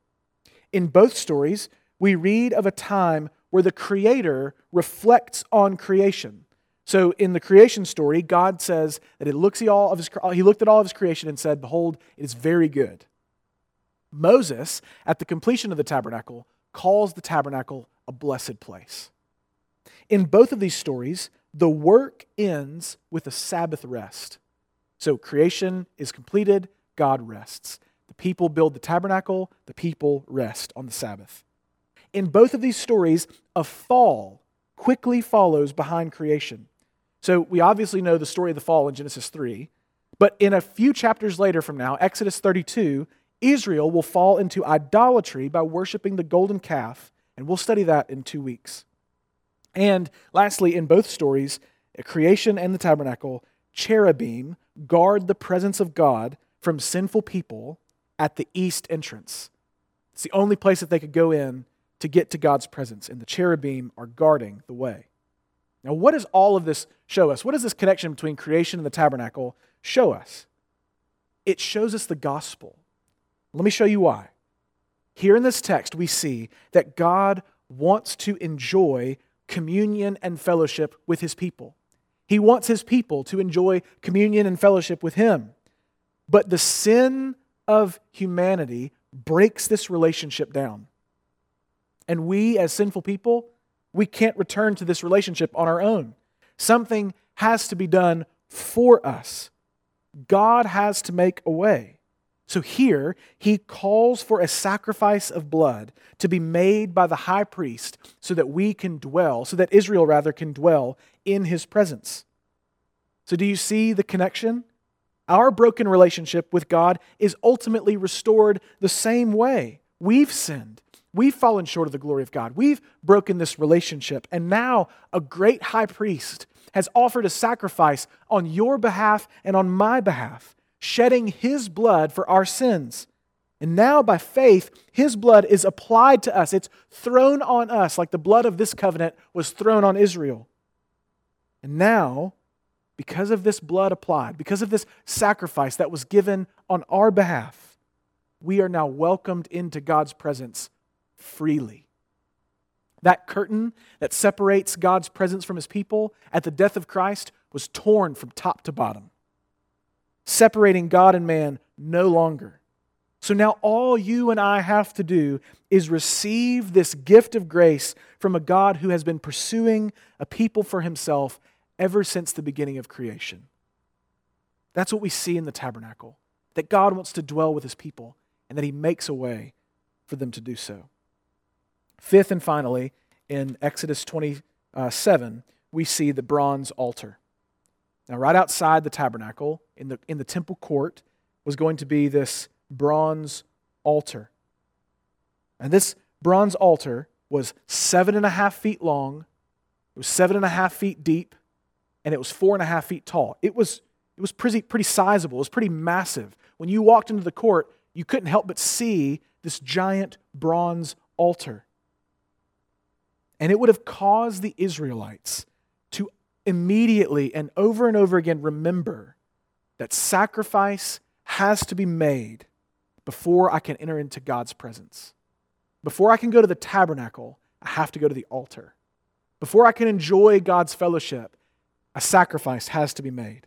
In 0.71 0.87
both 0.87 1.15
stories, 1.15 1.69
we 1.99 2.15
read 2.15 2.53
of 2.53 2.65
a 2.65 2.71
time 2.71 3.29
where 3.49 3.63
the 3.63 3.71
Creator 3.71 4.55
reflects 4.71 5.43
on 5.51 5.77
creation. 5.77 6.45
So 6.85 7.11
in 7.17 7.33
the 7.33 7.39
creation 7.39 7.85
story, 7.85 8.21
God 8.21 8.61
says 8.61 8.99
that 9.19 9.27
it 9.27 9.35
looks 9.35 9.61
all 9.61 9.91
of 9.91 9.99
his, 9.99 10.09
he 10.33 10.43
looked 10.43 10.61
at 10.61 10.67
all 10.67 10.79
of 10.79 10.85
his 10.85 10.93
creation 10.93 11.29
and 11.29 11.39
said, 11.39 11.61
Behold, 11.61 11.97
it 12.17 12.25
is 12.25 12.33
very 12.33 12.67
good. 12.67 13.05
Moses, 14.11 14.81
at 15.05 15.19
the 15.19 15.25
completion 15.25 15.71
of 15.71 15.77
the 15.77 15.83
tabernacle, 15.83 16.45
calls 16.71 17.13
the 17.13 17.21
tabernacle 17.21 17.87
a 18.07 18.11
blessed 18.11 18.59
place. 18.59 19.11
In 20.09 20.25
both 20.25 20.51
of 20.51 20.59
these 20.59 20.75
stories, 20.75 21.29
the 21.53 21.69
work 21.69 22.25
ends 22.37 22.97
with 23.11 23.27
a 23.27 23.31
Sabbath 23.31 23.85
rest. 23.85 24.39
So 24.97 25.17
creation 25.17 25.87
is 25.97 26.11
completed, 26.11 26.69
God 26.95 27.27
rests. 27.27 27.79
The 28.07 28.13
people 28.13 28.49
build 28.49 28.73
the 28.73 28.79
tabernacle, 28.79 29.51
the 29.65 29.73
people 29.73 30.23
rest 30.27 30.73
on 30.75 30.85
the 30.85 30.91
Sabbath. 30.91 31.43
In 32.11 32.27
both 32.27 32.53
of 32.53 32.61
these 32.61 32.77
stories, 32.77 33.27
a 33.55 33.63
fall 33.63 34.41
quickly 34.75 35.21
follows 35.21 35.73
behind 35.73 36.11
creation. 36.11 36.67
So 37.21 37.39
we 37.39 37.59
obviously 37.59 38.01
know 38.01 38.17
the 38.17 38.25
story 38.25 38.51
of 38.51 38.55
the 38.55 38.61
fall 38.61 38.87
in 38.87 38.95
Genesis 38.95 39.29
3, 39.29 39.69
but 40.19 40.35
in 40.39 40.53
a 40.53 40.61
few 40.61 40.93
chapters 40.93 41.39
later 41.39 41.61
from 41.61 41.77
now, 41.77 41.95
Exodus 41.95 42.39
32, 42.39 43.07
Israel 43.41 43.89
will 43.89 44.03
fall 44.03 44.37
into 44.37 44.65
idolatry 44.65 45.49
by 45.49 45.61
worshiping 45.61 46.15
the 46.15 46.23
golden 46.23 46.59
calf, 46.59 47.11
and 47.35 47.47
we'll 47.47 47.57
study 47.57 47.83
that 47.83 48.09
in 48.09 48.23
two 48.23 48.41
weeks. 48.41 48.85
And 49.75 50.09
lastly, 50.33 50.75
in 50.75 50.85
both 50.85 51.09
stories, 51.09 51.59
creation 52.03 52.57
and 52.57 52.73
the 52.73 52.79
tabernacle, 52.79 53.43
cherubim 53.71 54.55
guard 54.87 55.27
the 55.27 55.35
presence 55.35 55.79
of 55.79 55.93
God 55.93 56.37
from 56.61 56.79
sinful 56.79 57.23
people 57.23 57.79
at 58.17 58.35
the 58.35 58.47
east 58.53 58.87
entrance. 58.89 59.49
It's 60.13 60.23
the 60.23 60.31
only 60.31 60.55
place 60.55 60.79
that 60.79 60.89
they 60.89 60.99
could 60.99 61.11
go 61.11 61.31
in 61.31 61.65
to 61.99 62.07
get 62.07 62.29
to 62.31 62.37
God's 62.37 62.67
presence, 62.67 63.09
and 63.09 63.21
the 63.21 63.25
cherubim 63.25 63.91
are 63.97 64.05
guarding 64.05 64.61
the 64.67 64.73
way. 64.73 65.07
Now, 65.83 65.93
what 65.93 66.11
does 66.11 66.25
all 66.25 66.55
of 66.55 66.65
this 66.65 66.87
show 67.07 67.31
us? 67.31 67.43
What 67.43 67.53
does 67.53 67.63
this 67.63 67.73
connection 67.73 68.11
between 68.11 68.35
creation 68.35 68.79
and 68.79 68.85
the 68.85 68.89
tabernacle 68.89 69.55
show 69.81 70.11
us? 70.11 70.45
It 71.45 71.59
shows 71.59 71.93
us 71.93 72.05
the 72.05 72.15
gospel. 72.15 72.77
Let 73.53 73.65
me 73.65 73.71
show 73.71 73.85
you 73.85 73.99
why. 73.99 74.29
Here 75.13 75.35
in 75.35 75.43
this 75.43 75.61
text, 75.61 75.93
we 75.95 76.07
see 76.07 76.49
that 76.71 76.95
God 76.95 77.43
wants 77.69 78.15
to 78.17 78.37
enjoy 78.37 79.17
communion 79.53 80.17
and 80.23 80.41
fellowship 80.41 80.95
with 81.05 81.21
his 81.21 81.35
people. 81.35 81.75
He 82.25 82.39
wants 82.39 82.65
his 82.65 82.81
people 82.81 83.23
to 83.25 83.39
enjoy 83.39 83.83
communion 84.01 84.47
and 84.47 84.59
fellowship 84.59 85.03
with 85.03 85.13
him. 85.13 85.51
But 86.27 86.49
the 86.49 86.57
sin 86.57 87.35
of 87.67 87.99
humanity 88.11 88.93
breaks 89.13 89.67
this 89.67 89.91
relationship 89.91 90.53
down. 90.53 90.87
And 92.07 92.25
we, 92.25 92.57
as 92.57 92.73
sinful 92.73 93.03
people, 93.03 93.45
we 93.93 94.07
can't 94.07 94.35
return 94.37 94.73
to 94.75 94.85
this 94.85 95.03
relationship 95.03 95.51
on 95.53 95.67
our 95.67 95.79
own. 95.79 96.15
Something 96.57 97.13
has 97.35 97.67
to 97.67 97.75
be 97.75 97.85
done 97.85 98.25
for 98.49 99.05
us. 99.05 99.51
God 100.27 100.65
has 100.65 101.03
to 101.03 101.11
make 101.11 101.41
a 101.45 101.51
way. 101.51 101.99
So 102.45 102.61
here, 102.61 103.15
he 103.37 103.57
calls 103.57 104.21
for 104.21 104.39
a 104.39 104.47
sacrifice 104.47 105.31
of 105.31 105.49
blood 105.49 105.91
to 106.19 106.27
be 106.27 106.39
made 106.39 106.93
by 106.93 107.07
the 107.07 107.15
high 107.15 107.45
priest 107.45 107.97
so 108.19 108.33
that 108.33 108.49
we 108.49 108.73
can 108.73 108.97
dwell, 108.97 109.45
so 109.45 109.55
that 109.55 109.71
Israel 109.71 110.05
rather 110.05 110.33
can 110.33 110.53
dwell 110.53 110.97
in 111.25 111.45
his 111.45 111.65
presence. 111.65 112.25
So, 113.25 113.35
do 113.35 113.45
you 113.45 113.55
see 113.55 113.93
the 113.93 114.03
connection? 114.03 114.65
Our 115.29 115.51
broken 115.51 115.87
relationship 115.87 116.53
with 116.53 116.67
God 116.67 116.99
is 117.17 117.35
ultimately 117.43 117.95
restored 117.95 118.59
the 118.81 118.89
same 118.89 119.31
way. 119.31 119.79
We've 119.99 120.31
sinned. 120.31 120.81
We've 121.13 121.33
fallen 121.33 121.65
short 121.65 121.87
of 121.87 121.91
the 121.91 121.97
glory 121.97 122.23
of 122.23 122.31
God. 122.31 122.55
We've 122.55 122.81
broken 123.03 123.37
this 123.37 123.57
relationship. 123.57 124.27
And 124.31 124.49
now 124.49 124.89
a 125.13 125.21
great 125.21 125.63
high 125.63 125.85
priest 125.85 126.47
has 126.73 126.89
offered 126.95 127.25
a 127.25 127.29
sacrifice 127.29 128.07
on 128.29 128.45
your 128.45 128.77
behalf 128.77 129.27
and 129.43 129.55
on 129.55 129.69
my 129.69 130.01
behalf, 130.01 130.55
shedding 130.83 131.27
his 131.27 131.69
blood 131.69 132.11
for 132.11 132.29
our 132.29 132.43
sins. 132.43 133.07
And 133.61 133.73
now, 133.73 134.03
by 134.03 134.17
faith, 134.17 134.69
his 134.91 135.15
blood 135.15 135.45
is 135.45 135.63
applied 135.63 136.21
to 136.23 136.37
us. 136.37 136.51
It's 136.51 136.67
thrown 136.91 137.41
on 137.41 137.71
us 137.71 137.97
like 137.97 138.11
the 138.11 138.17
blood 138.17 138.45
of 138.45 138.57
this 138.57 138.73
covenant 138.73 139.15
was 139.33 139.51
thrown 139.51 139.85
on 139.85 139.95
Israel. 139.95 140.49
And 141.61 141.77
now, 141.77 142.33
because 142.97 143.31
of 143.31 143.43
this 143.43 143.61
blood 143.61 143.93
applied, 143.93 144.37
because 144.37 144.61
of 144.61 144.69
this 144.69 144.85
sacrifice 145.05 145.77
that 145.77 145.89
was 145.89 146.03
given 146.03 146.47
on 146.69 146.83
our 146.89 147.11
behalf, 147.11 147.77
we 148.41 148.59
are 148.59 148.67
now 148.67 148.85
welcomed 148.85 149.47
into 149.47 149.79
God's 149.79 150.11
presence 150.11 150.69
freely. 151.15 151.87
That 153.01 153.25
curtain 153.25 153.71
that 153.99 154.11
separates 154.11 154.75
God's 154.75 155.07
presence 155.07 155.45
from 155.45 155.55
his 155.55 155.67
people 155.67 156.13
at 156.33 156.43
the 156.43 156.51
death 156.51 156.75
of 156.75 156.87
Christ 156.87 157.31
was 157.53 157.69
torn 157.69 158.15
from 158.15 158.31
top 158.31 158.63
to 158.63 158.73
bottom, 158.73 159.11
separating 160.25 160.87
God 160.87 161.15
and 161.15 161.27
man 161.27 161.59
no 161.77 162.07
longer. 162.07 162.59
So 163.19 163.33
now 163.33 163.55
all 163.61 163.97
you 163.97 164.31
and 164.31 164.39
I 164.39 164.61
have 164.61 164.93
to 164.95 165.03
do 165.03 165.39
is 165.71 165.89
receive 165.89 166.73
this 166.73 166.93
gift 166.93 167.35
of 167.35 167.47
grace 167.47 167.95
from 168.19 168.35
a 168.35 168.39
God 168.39 168.77
who 168.77 168.89
has 168.89 169.03
been 169.03 169.17
pursuing 169.19 169.93
a 170.19 170.25
people 170.25 170.61
for 170.61 170.81
himself 170.81 171.39
ever 171.79 172.03
since 172.03 172.31
the 172.31 172.41
beginning 172.41 172.77
of 172.77 172.89
creation. 172.89 173.47
That's 174.73 174.91
what 174.91 175.01
we 175.01 175.09
see 175.09 175.37
in 175.37 175.45
the 175.45 175.51
tabernacle 175.51 176.17
that 176.55 176.69
God 176.69 176.93
wants 176.93 177.13
to 177.13 177.21
dwell 177.21 177.53
with 177.53 177.63
his 177.63 177.75
people 177.75 178.17
and 178.49 178.57
that 178.57 178.65
he 178.65 178.71
makes 178.71 179.09
a 179.09 179.13
way 179.13 179.53
for 180.05 180.15
them 180.17 180.31
to 180.31 180.41
do 180.41 180.55
so. 180.55 180.89
Fifth 181.99 182.31
and 182.31 182.43
finally, 182.43 182.91
in 183.29 183.57
Exodus 183.61 184.03
27, 184.03 185.43
we 185.71 185.85
see 185.85 186.11
the 186.11 186.21
bronze 186.21 186.71
altar. 186.71 187.17
Now, 188.09 188.17
right 188.17 188.35
outside 188.35 188.83
the 188.83 188.89
tabernacle, 188.89 189.61
in 189.77 189.87
the, 189.87 189.99
in 190.07 190.17
the 190.17 190.23
temple 190.23 190.55
court, 190.57 191.01
was 191.45 191.55
going 191.55 191.77
to 191.77 191.85
be 191.85 192.07
this 192.07 192.47
bronze 192.69 193.43
altar. 193.83 194.29
And 195.59 195.71
this 195.71 195.95
bronze 196.21 196.55
altar 196.55 197.07
was 197.29 197.53
seven 197.67 198.15
and 198.15 198.25
a 198.25 198.29
half 198.29 198.55
feet 198.55 198.81
long, 198.81 199.25
it 199.95 199.99
was 199.99 200.07
seven 200.07 200.35
and 200.35 200.45
a 200.45 200.49
half 200.49 200.73
feet 200.73 201.03
deep, 201.03 201.35
and 202.05 202.13
it 202.13 202.17
was 202.17 202.31
four 202.31 202.55
and 202.55 202.61
a 202.61 202.65
half 202.65 202.85
feet 202.85 203.05
tall. 203.05 203.37
It 203.41 203.55
was, 203.55 203.81
it 204.17 204.21
was 204.21 204.31
pretty, 204.31 204.61
pretty 204.61 204.83
sizable, 204.83 205.37
it 205.37 205.39
was 205.39 205.49
pretty 205.49 205.69
massive. 205.69 206.35
When 206.57 206.69
you 206.69 206.81
walked 206.81 207.09
into 207.09 207.23
the 207.23 207.31
court, 207.31 207.69
you 207.93 208.05
couldn't 208.05 208.27
help 208.27 208.47
but 208.47 208.57
see 208.57 209.21
this 209.43 209.59
giant 209.59 210.17
bronze 210.33 210.95
altar. 211.17 211.65
And 213.39 213.51
it 213.51 213.59
would 213.59 213.69
have 213.69 213.85
caused 213.85 214.41
the 214.41 214.53
Israelites 214.57 215.45
to 215.91 216.09
immediately 216.45 217.33
and 217.35 217.49
over 217.57 217.87
and 217.87 217.97
over 217.97 218.17
again 218.17 218.41
remember 218.41 219.12
that 219.83 219.91
sacrifice 219.91 221.01
has 221.25 221.65
to 221.65 221.75
be 221.75 221.85
made 221.85 222.45
before 223.03 223.53
I 223.53 223.59
can 223.59 223.75
enter 223.75 223.99
into 223.99 224.21
God's 224.21 224.53
presence. 224.53 225.13
Before 225.83 226.09
I 226.09 226.15
can 226.15 226.29
go 226.29 226.39
to 226.39 226.47
the 226.47 226.55
tabernacle, 226.55 227.37
I 227.61 227.67
have 227.67 227.91
to 227.91 227.99
go 227.99 228.07
to 228.07 228.13
the 228.13 228.25
altar. 228.29 228.75
Before 229.41 229.65
I 229.65 229.73
can 229.73 229.89
enjoy 229.89 230.39
God's 230.39 230.73
fellowship, 230.73 231.35
a 231.93 231.99
sacrifice 231.99 232.69
has 232.69 232.93
to 232.93 233.01
be 233.01 233.11
made. 233.11 233.45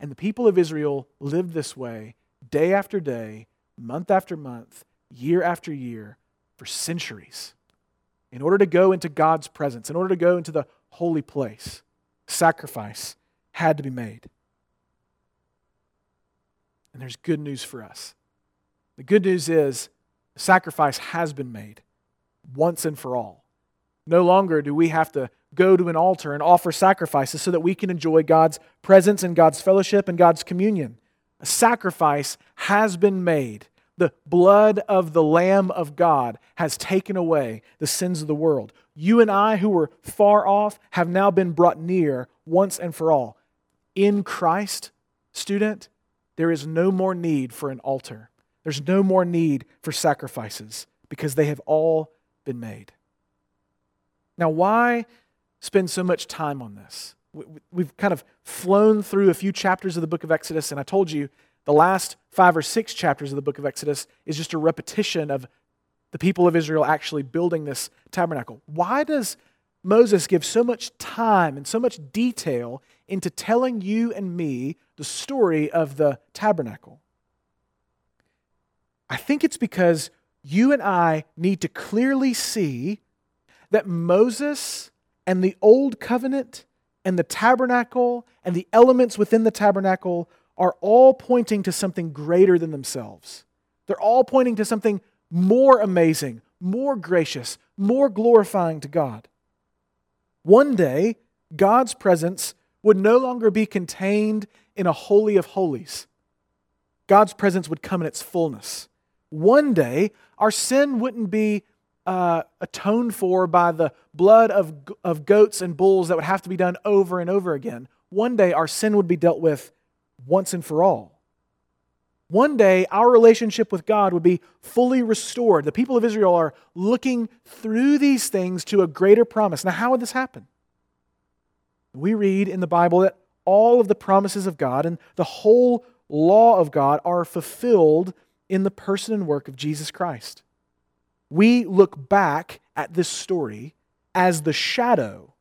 And 0.00 0.10
the 0.10 0.16
people 0.16 0.48
of 0.48 0.56
Israel 0.56 1.06
lived 1.20 1.52
this 1.52 1.76
way 1.76 2.14
day 2.50 2.72
after 2.72 2.98
day, 2.98 3.46
month 3.76 4.10
after 4.10 4.38
month, 4.38 4.86
year 5.10 5.42
after 5.42 5.70
year, 5.70 6.16
for 6.56 6.64
centuries. 6.64 7.52
In 8.30 8.40
order 8.40 8.56
to 8.56 8.64
go 8.64 8.90
into 8.90 9.10
God's 9.10 9.48
presence, 9.48 9.90
in 9.90 9.96
order 9.96 10.08
to 10.08 10.16
go 10.16 10.38
into 10.38 10.50
the 10.50 10.64
holy 10.88 11.20
place, 11.20 11.82
sacrifice 12.26 13.16
had 13.52 13.76
to 13.76 13.82
be 13.82 13.90
made. 13.90 14.30
And 16.92 17.00
there's 17.00 17.16
good 17.16 17.40
news 17.40 17.64
for 17.64 17.82
us. 17.82 18.14
The 18.96 19.02
good 19.02 19.24
news 19.24 19.48
is 19.48 19.88
sacrifice 20.36 20.98
has 20.98 21.32
been 21.32 21.52
made 21.52 21.82
once 22.54 22.84
and 22.84 22.98
for 22.98 23.16
all. 23.16 23.44
No 24.06 24.22
longer 24.22 24.62
do 24.62 24.74
we 24.74 24.88
have 24.88 25.12
to 25.12 25.30
go 25.54 25.76
to 25.76 25.88
an 25.88 25.96
altar 25.96 26.34
and 26.34 26.42
offer 26.42 26.72
sacrifices 26.72 27.42
so 27.42 27.50
that 27.50 27.60
we 27.60 27.74
can 27.74 27.90
enjoy 27.90 28.22
God's 28.22 28.58
presence 28.80 29.22
and 29.22 29.36
God's 29.36 29.60
fellowship 29.60 30.08
and 30.08 30.18
God's 30.18 30.42
communion. 30.42 30.98
A 31.40 31.46
sacrifice 31.46 32.36
has 32.54 32.96
been 32.96 33.22
made. 33.22 33.66
The 33.98 34.12
blood 34.26 34.80
of 34.88 35.12
the 35.12 35.22
Lamb 35.22 35.70
of 35.70 35.96
God 35.96 36.38
has 36.56 36.76
taken 36.76 37.16
away 37.16 37.62
the 37.78 37.86
sins 37.86 38.22
of 38.22 38.28
the 38.28 38.34
world. 38.34 38.72
You 38.94 39.20
and 39.20 39.30
I, 39.30 39.56
who 39.56 39.68
were 39.68 39.90
far 40.00 40.46
off, 40.46 40.78
have 40.92 41.08
now 41.08 41.30
been 41.30 41.52
brought 41.52 41.78
near 41.78 42.28
once 42.46 42.78
and 42.78 42.94
for 42.94 43.12
all. 43.12 43.36
In 43.94 44.22
Christ, 44.22 44.90
student, 45.32 45.88
there 46.36 46.50
is 46.50 46.66
no 46.66 46.90
more 46.90 47.14
need 47.14 47.52
for 47.52 47.70
an 47.70 47.80
altar. 47.80 48.30
There's 48.64 48.86
no 48.86 49.02
more 49.02 49.24
need 49.24 49.64
for 49.80 49.92
sacrifices 49.92 50.86
because 51.08 51.34
they 51.34 51.46
have 51.46 51.60
all 51.66 52.12
been 52.44 52.60
made. 52.60 52.92
Now, 54.38 54.48
why 54.48 55.06
spend 55.60 55.90
so 55.90 56.02
much 56.02 56.26
time 56.26 56.62
on 56.62 56.74
this? 56.74 57.14
We've 57.70 57.96
kind 57.96 58.12
of 58.12 58.24
flown 58.42 59.02
through 59.02 59.30
a 59.30 59.34
few 59.34 59.52
chapters 59.52 59.96
of 59.96 60.00
the 60.00 60.06
book 60.06 60.24
of 60.24 60.30
Exodus, 60.30 60.70
and 60.70 60.78
I 60.78 60.82
told 60.82 61.10
you 61.10 61.28
the 61.64 61.72
last 61.72 62.16
five 62.30 62.56
or 62.56 62.62
six 62.62 62.92
chapters 62.94 63.32
of 63.32 63.36
the 63.36 63.42
book 63.42 63.58
of 63.58 63.66
Exodus 63.66 64.06
is 64.26 64.36
just 64.36 64.52
a 64.52 64.58
repetition 64.58 65.30
of 65.30 65.46
the 66.10 66.18
people 66.18 66.46
of 66.46 66.56
Israel 66.56 66.84
actually 66.84 67.22
building 67.22 67.64
this 67.64 67.90
tabernacle. 68.10 68.60
Why 68.66 69.04
does 69.04 69.36
Moses 69.82 70.26
give 70.26 70.44
so 70.44 70.62
much 70.62 70.96
time 70.98 71.56
and 71.56 71.66
so 71.66 71.80
much 71.80 71.98
detail 72.12 72.82
into 73.08 73.30
telling 73.30 73.80
you 73.80 74.12
and 74.12 74.36
me 74.36 74.76
the 75.02 75.06
story 75.06 75.68
of 75.68 75.96
the 75.96 76.20
tabernacle? 76.32 77.00
I 79.10 79.16
think 79.16 79.42
it's 79.42 79.56
because 79.56 80.10
you 80.44 80.72
and 80.72 80.80
I 80.80 81.24
need 81.36 81.60
to 81.62 81.68
clearly 81.68 82.32
see 82.32 83.00
that 83.72 83.88
Moses 83.88 84.92
and 85.26 85.42
the 85.42 85.56
old 85.60 85.98
covenant 85.98 86.66
and 87.04 87.18
the 87.18 87.24
tabernacle 87.24 88.28
and 88.44 88.54
the 88.54 88.68
elements 88.72 89.18
within 89.18 89.42
the 89.42 89.50
tabernacle 89.50 90.30
are 90.56 90.76
all 90.80 91.14
pointing 91.14 91.64
to 91.64 91.72
something 91.72 92.12
greater 92.12 92.56
than 92.56 92.70
themselves. 92.70 93.44
They're 93.88 94.00
all 94.00 94.22
pointing 94.22 94.54
to 94.54 94.64
something 94.64 95.00
more 95.32 95.80
amazing, 95.80 96.42
more 96.60 96.94
gracious, 96.94 97.58
more 97.76 98.08
glorifying 98.08 98.78
to 98.78 98.88
God. 98.88 99.26
One 100.44 100.76
day, 100.76 101.16
God's 101.56 101.92
presence 101.92 102.54
would 102.82 102.96
no 102.96 103.18
longer 103.18 103.50
be 103.50 103.66
contained 103.66 104.46
in 104.76 104.86
a 104.86 104.92
holy 104.92 105.36
of 105.36 105.46
holies. 105.46 106.06
God's 107.06 107.34
presence 107.34 107.68
would 107.68 107.82
come 107.82 108.00
in 108.00 108.06
its 108.06 108.22
fullness. 108.22 108.88
One 109.30 109.74
day, 109.74 110.12
our 110.38 110.50
sin 110.50 110.98
wouldn't 110.98 111.30
be 111.30 111.62
uh, 112.06 112.42
atoned 112.60 113.14
for 113.14 113.46
by 113.46 113.72
the 113.72 113.92
blood 114.12 114.50
of, 114.50 114.74
of 115.04 115.24
goats 115.24 115.60
and 115.60 115.76
bulls 115.76 116.08
that 116.08 116.16
would 116.16 116.24
have 116.24 116.42
to 116.42 116.48
be 116.48 116.56
done 116.56 116.76
over 116.84 117.20
and 117.20 117.30
over 117.30 117.54
again. 117.54 117.88
One 118.08 118.36
day, 118.36 118.52
our 118.52 118.68
sin 118.68 118.96
would 118.96 119.08
be 119.08 119.16
dealt 119.16 119.40
with 119.40 119.72
once 120.26 120.52
and 120.52 120.64
for 120.64 120.82
all. 120.82 121.20
One 122.28 122.56
day, 122.56 122.86
our 122.90 123.10
relationship 123.10 123.70
with 123.70 123.84
God 123.84 124.14
would 124.14 124.22
be 124.22 124.40
fully 124.62 125.02
restored. 125.02 125.64
The 125.66 125.72
people 125.72 125.98
of 125.98 126.04
Israel 126.04 126.34
are 126.34 126.54
looking 126.74 127.28
through 127.44 127.98
these 127.98 128.30
things 128.30 128.64
to 128.66 128.82
a 128.82 128.86
greater 128.86 129.26
promise. 129.26 129.64
Now, 129.64 129.72
how 129.72 129.90
would 129.90 130.00
this 130.00 130.12
happen? 130.12 130.46
We 131.94 132.14
read 132.14 132.48
in 132.48 132.60
the 132.60 132.66
Bible 132.66 133.00
that 133.00 133.16
all 133.44 133.80
of 133.80 133.88
the 133.88 133.94
promises 133.94 134.46
of 134.46 134.56
God 134.56 134.86
and 134.86 134.98
the 135.16 135.24
whole 135.24 135.84
law 136.08 136.58
of 136.58 136.70
God 136.70 137.00
are 137.04 137.24
fulfilled 137.24 138.14
in 138.48 138.62
the 138.62 138.70
person 138.70 139.14
and 139.14 139.26
work 139.26 139.48
of 139.48 139.56
Jesus 139.56 139.90
Christ. 139.90 140.42
We 141.30 141.64
look 141.64 142.08
back 142.08 142.60
at 142.76 142.94
this 142.94 143.08
story 143.08 143.74
as 144.14 144.42
the 144.42 144.52
shadow 144.52 145.32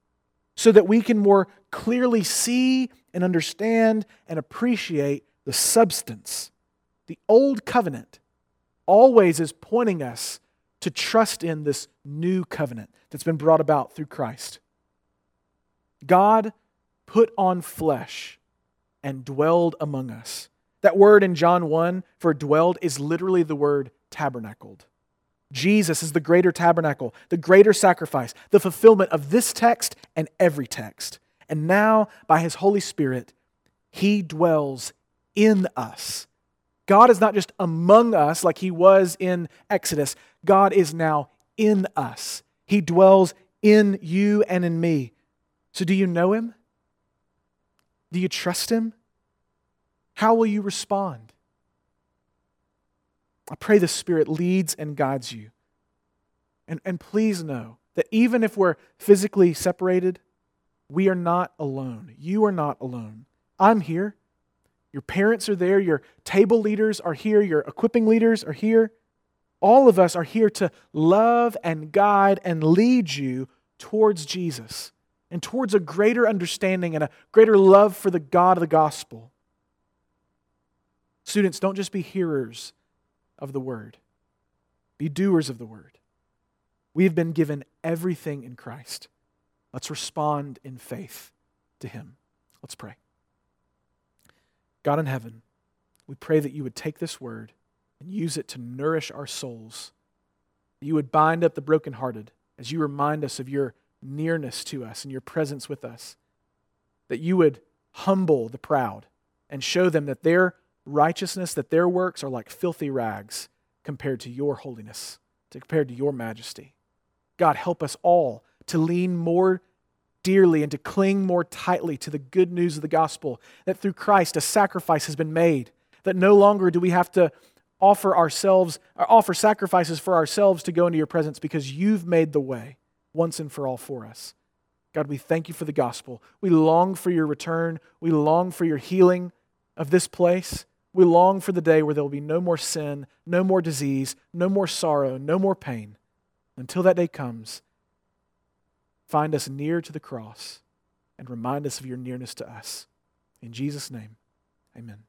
so 0.55 0.71
that 0.71 0.87
we 0.87 1.01
can 1.01 1.19
more 1.19 1.47
clearly 1.71 2.23
see 2.23 2.89
and 3.13 3.23
understand 3.23 4.05
and 4.27 4.39
appreciate 4.39 5.25
the 5.45 5.53
substance. 5.53 6.51
The 7.07 7.19
old 7.27 7.65
covenant 7.65 8.19
always 8.85 9.39
is 9.39 9.51
pointing 9.51 10.01
us 10.01 10.39
to 10.79 10.89
trust 10.89 11.43
in 11.43 11.63
this 11.63 11.89
new 12.05 12.45
covenant 12.45 12.89
that's 13.09 13.23
been 13.23 13.35
brought 13.35 13.59
about 13.59 13.93
through 13.93 14.05
Christ. 14.05 14.60
God 16.05 16.53
put 17.05 17.33
on 17.37 17.61
flesh 17.61 18.39
and 19.03 19.25
dwelled 19.25 19.75
among 19.79 20.11
us. 20.11 20.49
That 20.81 20.97
word 20.97 21.23
in 21.23 21.35
John 21.35 21.69
1 21.69 22.03
for 22.17 22.33
dwelled 22.33 22.77
is 22.81 22.99
literally 22.99 23.43
the 23.43 23.55
word 23.55 23.91
tabernacled. 24.09 24.85
Jesus 25.51 26.01
is 26.01 26.13
the 26.13 26.19
greater 26.19 26.51
tabernacle, 26.51 27.13
the 27.29 27.37
greater 27.37 27.73
sacrifice, 27.73 28.33
the 28.51 28.59
fulfillment 28.59 29.11
of 29.11 29.29
this 29.29 29.53
text 29.53 29.95
and 30.15 30.29
every 30.39 30.67
text. 30.67 31.19
And 31.49 31.67
now, 31.67 32.07
by 32.27 32.39
his 32.39 32.55
Holy 32.55 32.79
Spirit, 32.79 33.33
he 33.89 34.21
dwells 34.21 34.93
in 35.35 35.67
us. 35.75 36.27
God 36.85 37.09
is 37.09 37.19
not 37.19 37.33
just 37.33 37.51
among 37.59 38.13
us 38.13 38.43
like 38.43 38.59
he 38.59 38.71
was 38.71 39.17
in 39.19 39.49
Exodus, 39.69 40.15
God 40.45 40.73
is 40.73 40.93
now 40.93 41.29
in 41.57 41.87
us. 41.95 42.43
He 42.65 42.81
dwells 42.81 43.33
in 43.61 43.99
you 44.01 44.43
and 44.43 44.63
in 44.63 44.79
me. 44.79 45.11
So, 45.73 45.85
do 45.85 45.93
you 45.93 46.07
know 46.07 46.33
him? 46.33 46.53
Do 48.11 48.19
you 48.19 48.27
trust 48.27 48.71
him? 48.71 48.93
How 50.15 50.33
will 50.33 50.45
you 50.45 50.61
respond? 50.61 51.33
I 53.49 53.55
pray 53.55 53.77
the 53.77 53.87
Spirit 53.87 54.27
leads 54.27 54.73
and 54.73 54.95
guides 54.95 55.31
you. 55.31 55.51
And, 56.67 56.79
and 56.85 56.99
please 56.99 57.43
know 57.43 57.77
that 57.95 58.07
even 58.11 58.43
if 58.43 58.55
we're 58.55 58.75
physically 58.97 59.53
separated, 59.53 60.19
we 60.89 61.09
are 61.09 61.15
not 61.15 61.53
alone. 61.57 62.13
You 62.17 62.45
are 62.45 62.51
not 62.51 62.77
alone. 62.79 63.25
I'm 63.59 63.81
here. 63.81 64.15
Your 64.93 65.01
parents 65.01 65.47
are 65.47 65.55
there. 65.55 65.79
Your 65.79 66.01
table 66.23 66.61
leaders 66.61 66.99
are 66.99 67.13
here. 67.13 67.41
Your 67.41 67.61
equipping 67.61 68.05
leaders 68.05 68.43
are 68.43 68.53
here. 68.53 68.91
All 69.61 69.87
of 69.87 69.99
us 69.99 70.15
are 70.15 70.23
here 70.23 70.49
to 70.51 70.71
love 70.91 71.55
and 71.63 71.91
guide 71.91 72.39
and 72.43 72.63
lead 72.63 73.13
you 73.13 73.47
towards 73.77 74.25
Jesus 74.25 74.91
and 75.31 75.41
towards 75.41 75.73
a 75.73 75.79
greater 75.79 76.27
understanding 76.27 76.93
and 76.93 77.03
a 77.03 77.09
greater 77.31 77.57
love 77.57 77.95
for 77.95 78.11
the 78.11 78.19
God 78.19 78.57
of 78.57 78.61
the 78.61 78.67
gospel. 78.67 79.31
Students, 81.23 81.59
don't 81.59 81.75
just 81.75 81.93
be 81.93 82.01
hearers 82.01 82.73
of 83.39 83.53
the 83.53 83.59
word, 83.59 83.97
be 84.97 85.07
doers 85.07 85.49
of 85.49 85.57
the 85.57 85.65
word. 85.65 85.97
We 86.93 87.05
have 87.05 87.15
been 87.15 87.31
given 87.31 87.63
everything 87.83 88.43
in 88.43 88.55
Christ. 88.55 89.07
Let's 89.71 89.89
respond 89.89 90.59
in 90.63 90.77
faith 90.77 91.31
to 91.79 91.87
Him. 91.87 92.17
Let's 92.61 92.75
pray. 92.75 92.95
God 94.83 94.99
in 94.99 95.05
heaven, 95.05 95.41
we 96.07 96.15
pray 96.15 96.41
that 96.41 96.51
you 96.51 96.63
would 96.63 96.75
take 96.75 96.99
this 96.99 97.21
word 97.21 97.53
and 98.01 98.11
use 98.11 98.35
it 98.35 98.49
to 98.49 98.59
nourish 98.59 99.11
our 99.11 99.27
souls. 99.27 99.93
That 100.81 100.87
you 100.87 100.95
would 100.95 101.11
bind 101.11 101.45
up 101.45 101.55
the 101.55 101.61
brokenhearted 101.61 102.31
as 102.59 102.71
you 102.71 102.79
remind 102.79 103.23
us 103.23 103.39
of 103.39 103.47
your 103.47 103.73
nearness 104.01 104.63
to 104.65 104.83
us 104.83 105.03
and 105.03 105.11
your 105.11 105.21
presence 105.21 105.69
with 105.69 105.85
us. 105.85 106.15
That 107.07 107.19
you 107.19 107.37
would 107.37 107.61
humble 107.91 108.49
the 108.49 108.57
proud 108.57 109.05
and 109.49 109.63
show 109.63 109.89
them 109.89 110.05
that 110.05 110.23
their 110.23 110.55
righteousness, 110.85 111.53
that 111.53 111.69
their 111.69 111.87
works 111.87 112.23
are 112.23 112.29
like 112.29 112.49
filthy 112.49 112.89
rags 112.89 113.49
compared 113.83 114.19
to 114.21 114.29
your 114.29 114.55
holiness, 114.55 115.19
to 115.51 115.59
compared 115.59 115.89
to 115.89 115.93
your 115.93 116.13
majesty. 116.13 116.73
God, 117.37 117.55
help 117.55 117.83
us 117.83 117.97
all 118.01 118.43
to 118.67 118.77
lean 118.77 119.17
more 119.17 119.61
dearly 120.23 120.61
and 120.61 120.71
to 120.71 120.77
cling 120.77 121.25
more 121.25 121.43
tightly 121.43 121.97
to 121.97 122.09
the 122.09 122.19
good 122.19 122.51
news 122.51 122.75
of 122.75 122.81
the 122.81 122.87
gospel 122.87 123.41
that 123.65 123.77
through 123.79 123.93
Christ 123.93 124.37
a 124.37 124.41
sacrifice 124.41 125.07
has 125.07 125.15
been 125.15 125.33
made, 125.33 125.71
that 126.03 126.15
no 126.15 126.35
longer 126.35 126.69
do 126.69 126.79
we 126.79 126.91
have 126.91 127.11
to 127.13 127.31
offer 127.79 128.15
ourselves 128.15 128.77
offer 128.95 129.33
sacrifices 129.33 129.99
for 129.99 130.13
ourselves 130.13 130.61
to 130.61 130.71
go 130.71 130.85
into 130.85 130.97
your 130.97 131.07
presence 131.07 131.39
because 131.39 131.71
you've 131.71 132.05
made 132.05 132.31
the 132.31 132.39
way 132.39 132.77
once 133.13 133.39
and 133.39 133.51
for 133.51 133.67
all 133.67 133.77
for 133.77 134.05
us. 134.05 134.33
God, 134.93 135.07
we 135.07 135.17
thank 135.17 135.47
you 135.47 135.53
for 135.53 135.65
the 135.65 135.71
gospel. 135.71 136.21
We 136.41 136.49
long 136.49 136.95
for 136.95 137.09
your 137.09 137.25
return. 137.25 137.79
We 137.99 138.11
long 138.11 138.51
for 138.51 138.65
your 138.65 138.77
healing 138.77 139.31
of 139.77 139.89
this 139.89 140.07
place. 140.07 140.65
We 140.93 141.05
long 141.05 141.39
for 141.39 141.53
the 141.53 141.61
day 141.61 141.81
where 141.81 141.93
there 141.93 142.03
will 142.03 142.09
be 142.09 142.19
no 142.19 142.41
more 142.41 142.57
sin, 142.57 143.07
no 143.25 143.43
more 143.43 143.61
disease, 143.61 144.15
no 144.33 144.49
more 144.49 144.67
sorrow, 144.67 145.17
no 145.17 145.39
more 145.39 145.55
pain. 145.55 145.97
Until 146.57 146.83
that 146.83 146.97
day 146.97 147.07
comes, 147.07 147.61
find 149.07 149.33
us 149.33 149.47
near 149.47 149.81
to 149.81 149.93
the 149.93 149.99
cross 149.99 150.59
and 151.17 151.29
remind 151.29 151.65
us 151.65 151.79
of 151.79 151.85
your 151.85 151.97
nearness 151.97 152.33
to 152.35 152.49
us. 152.49 152.87
In 153.41 153.53
Jesus' 153.53 153.89
name, 153.89 154.17
amen. 154.77 155.03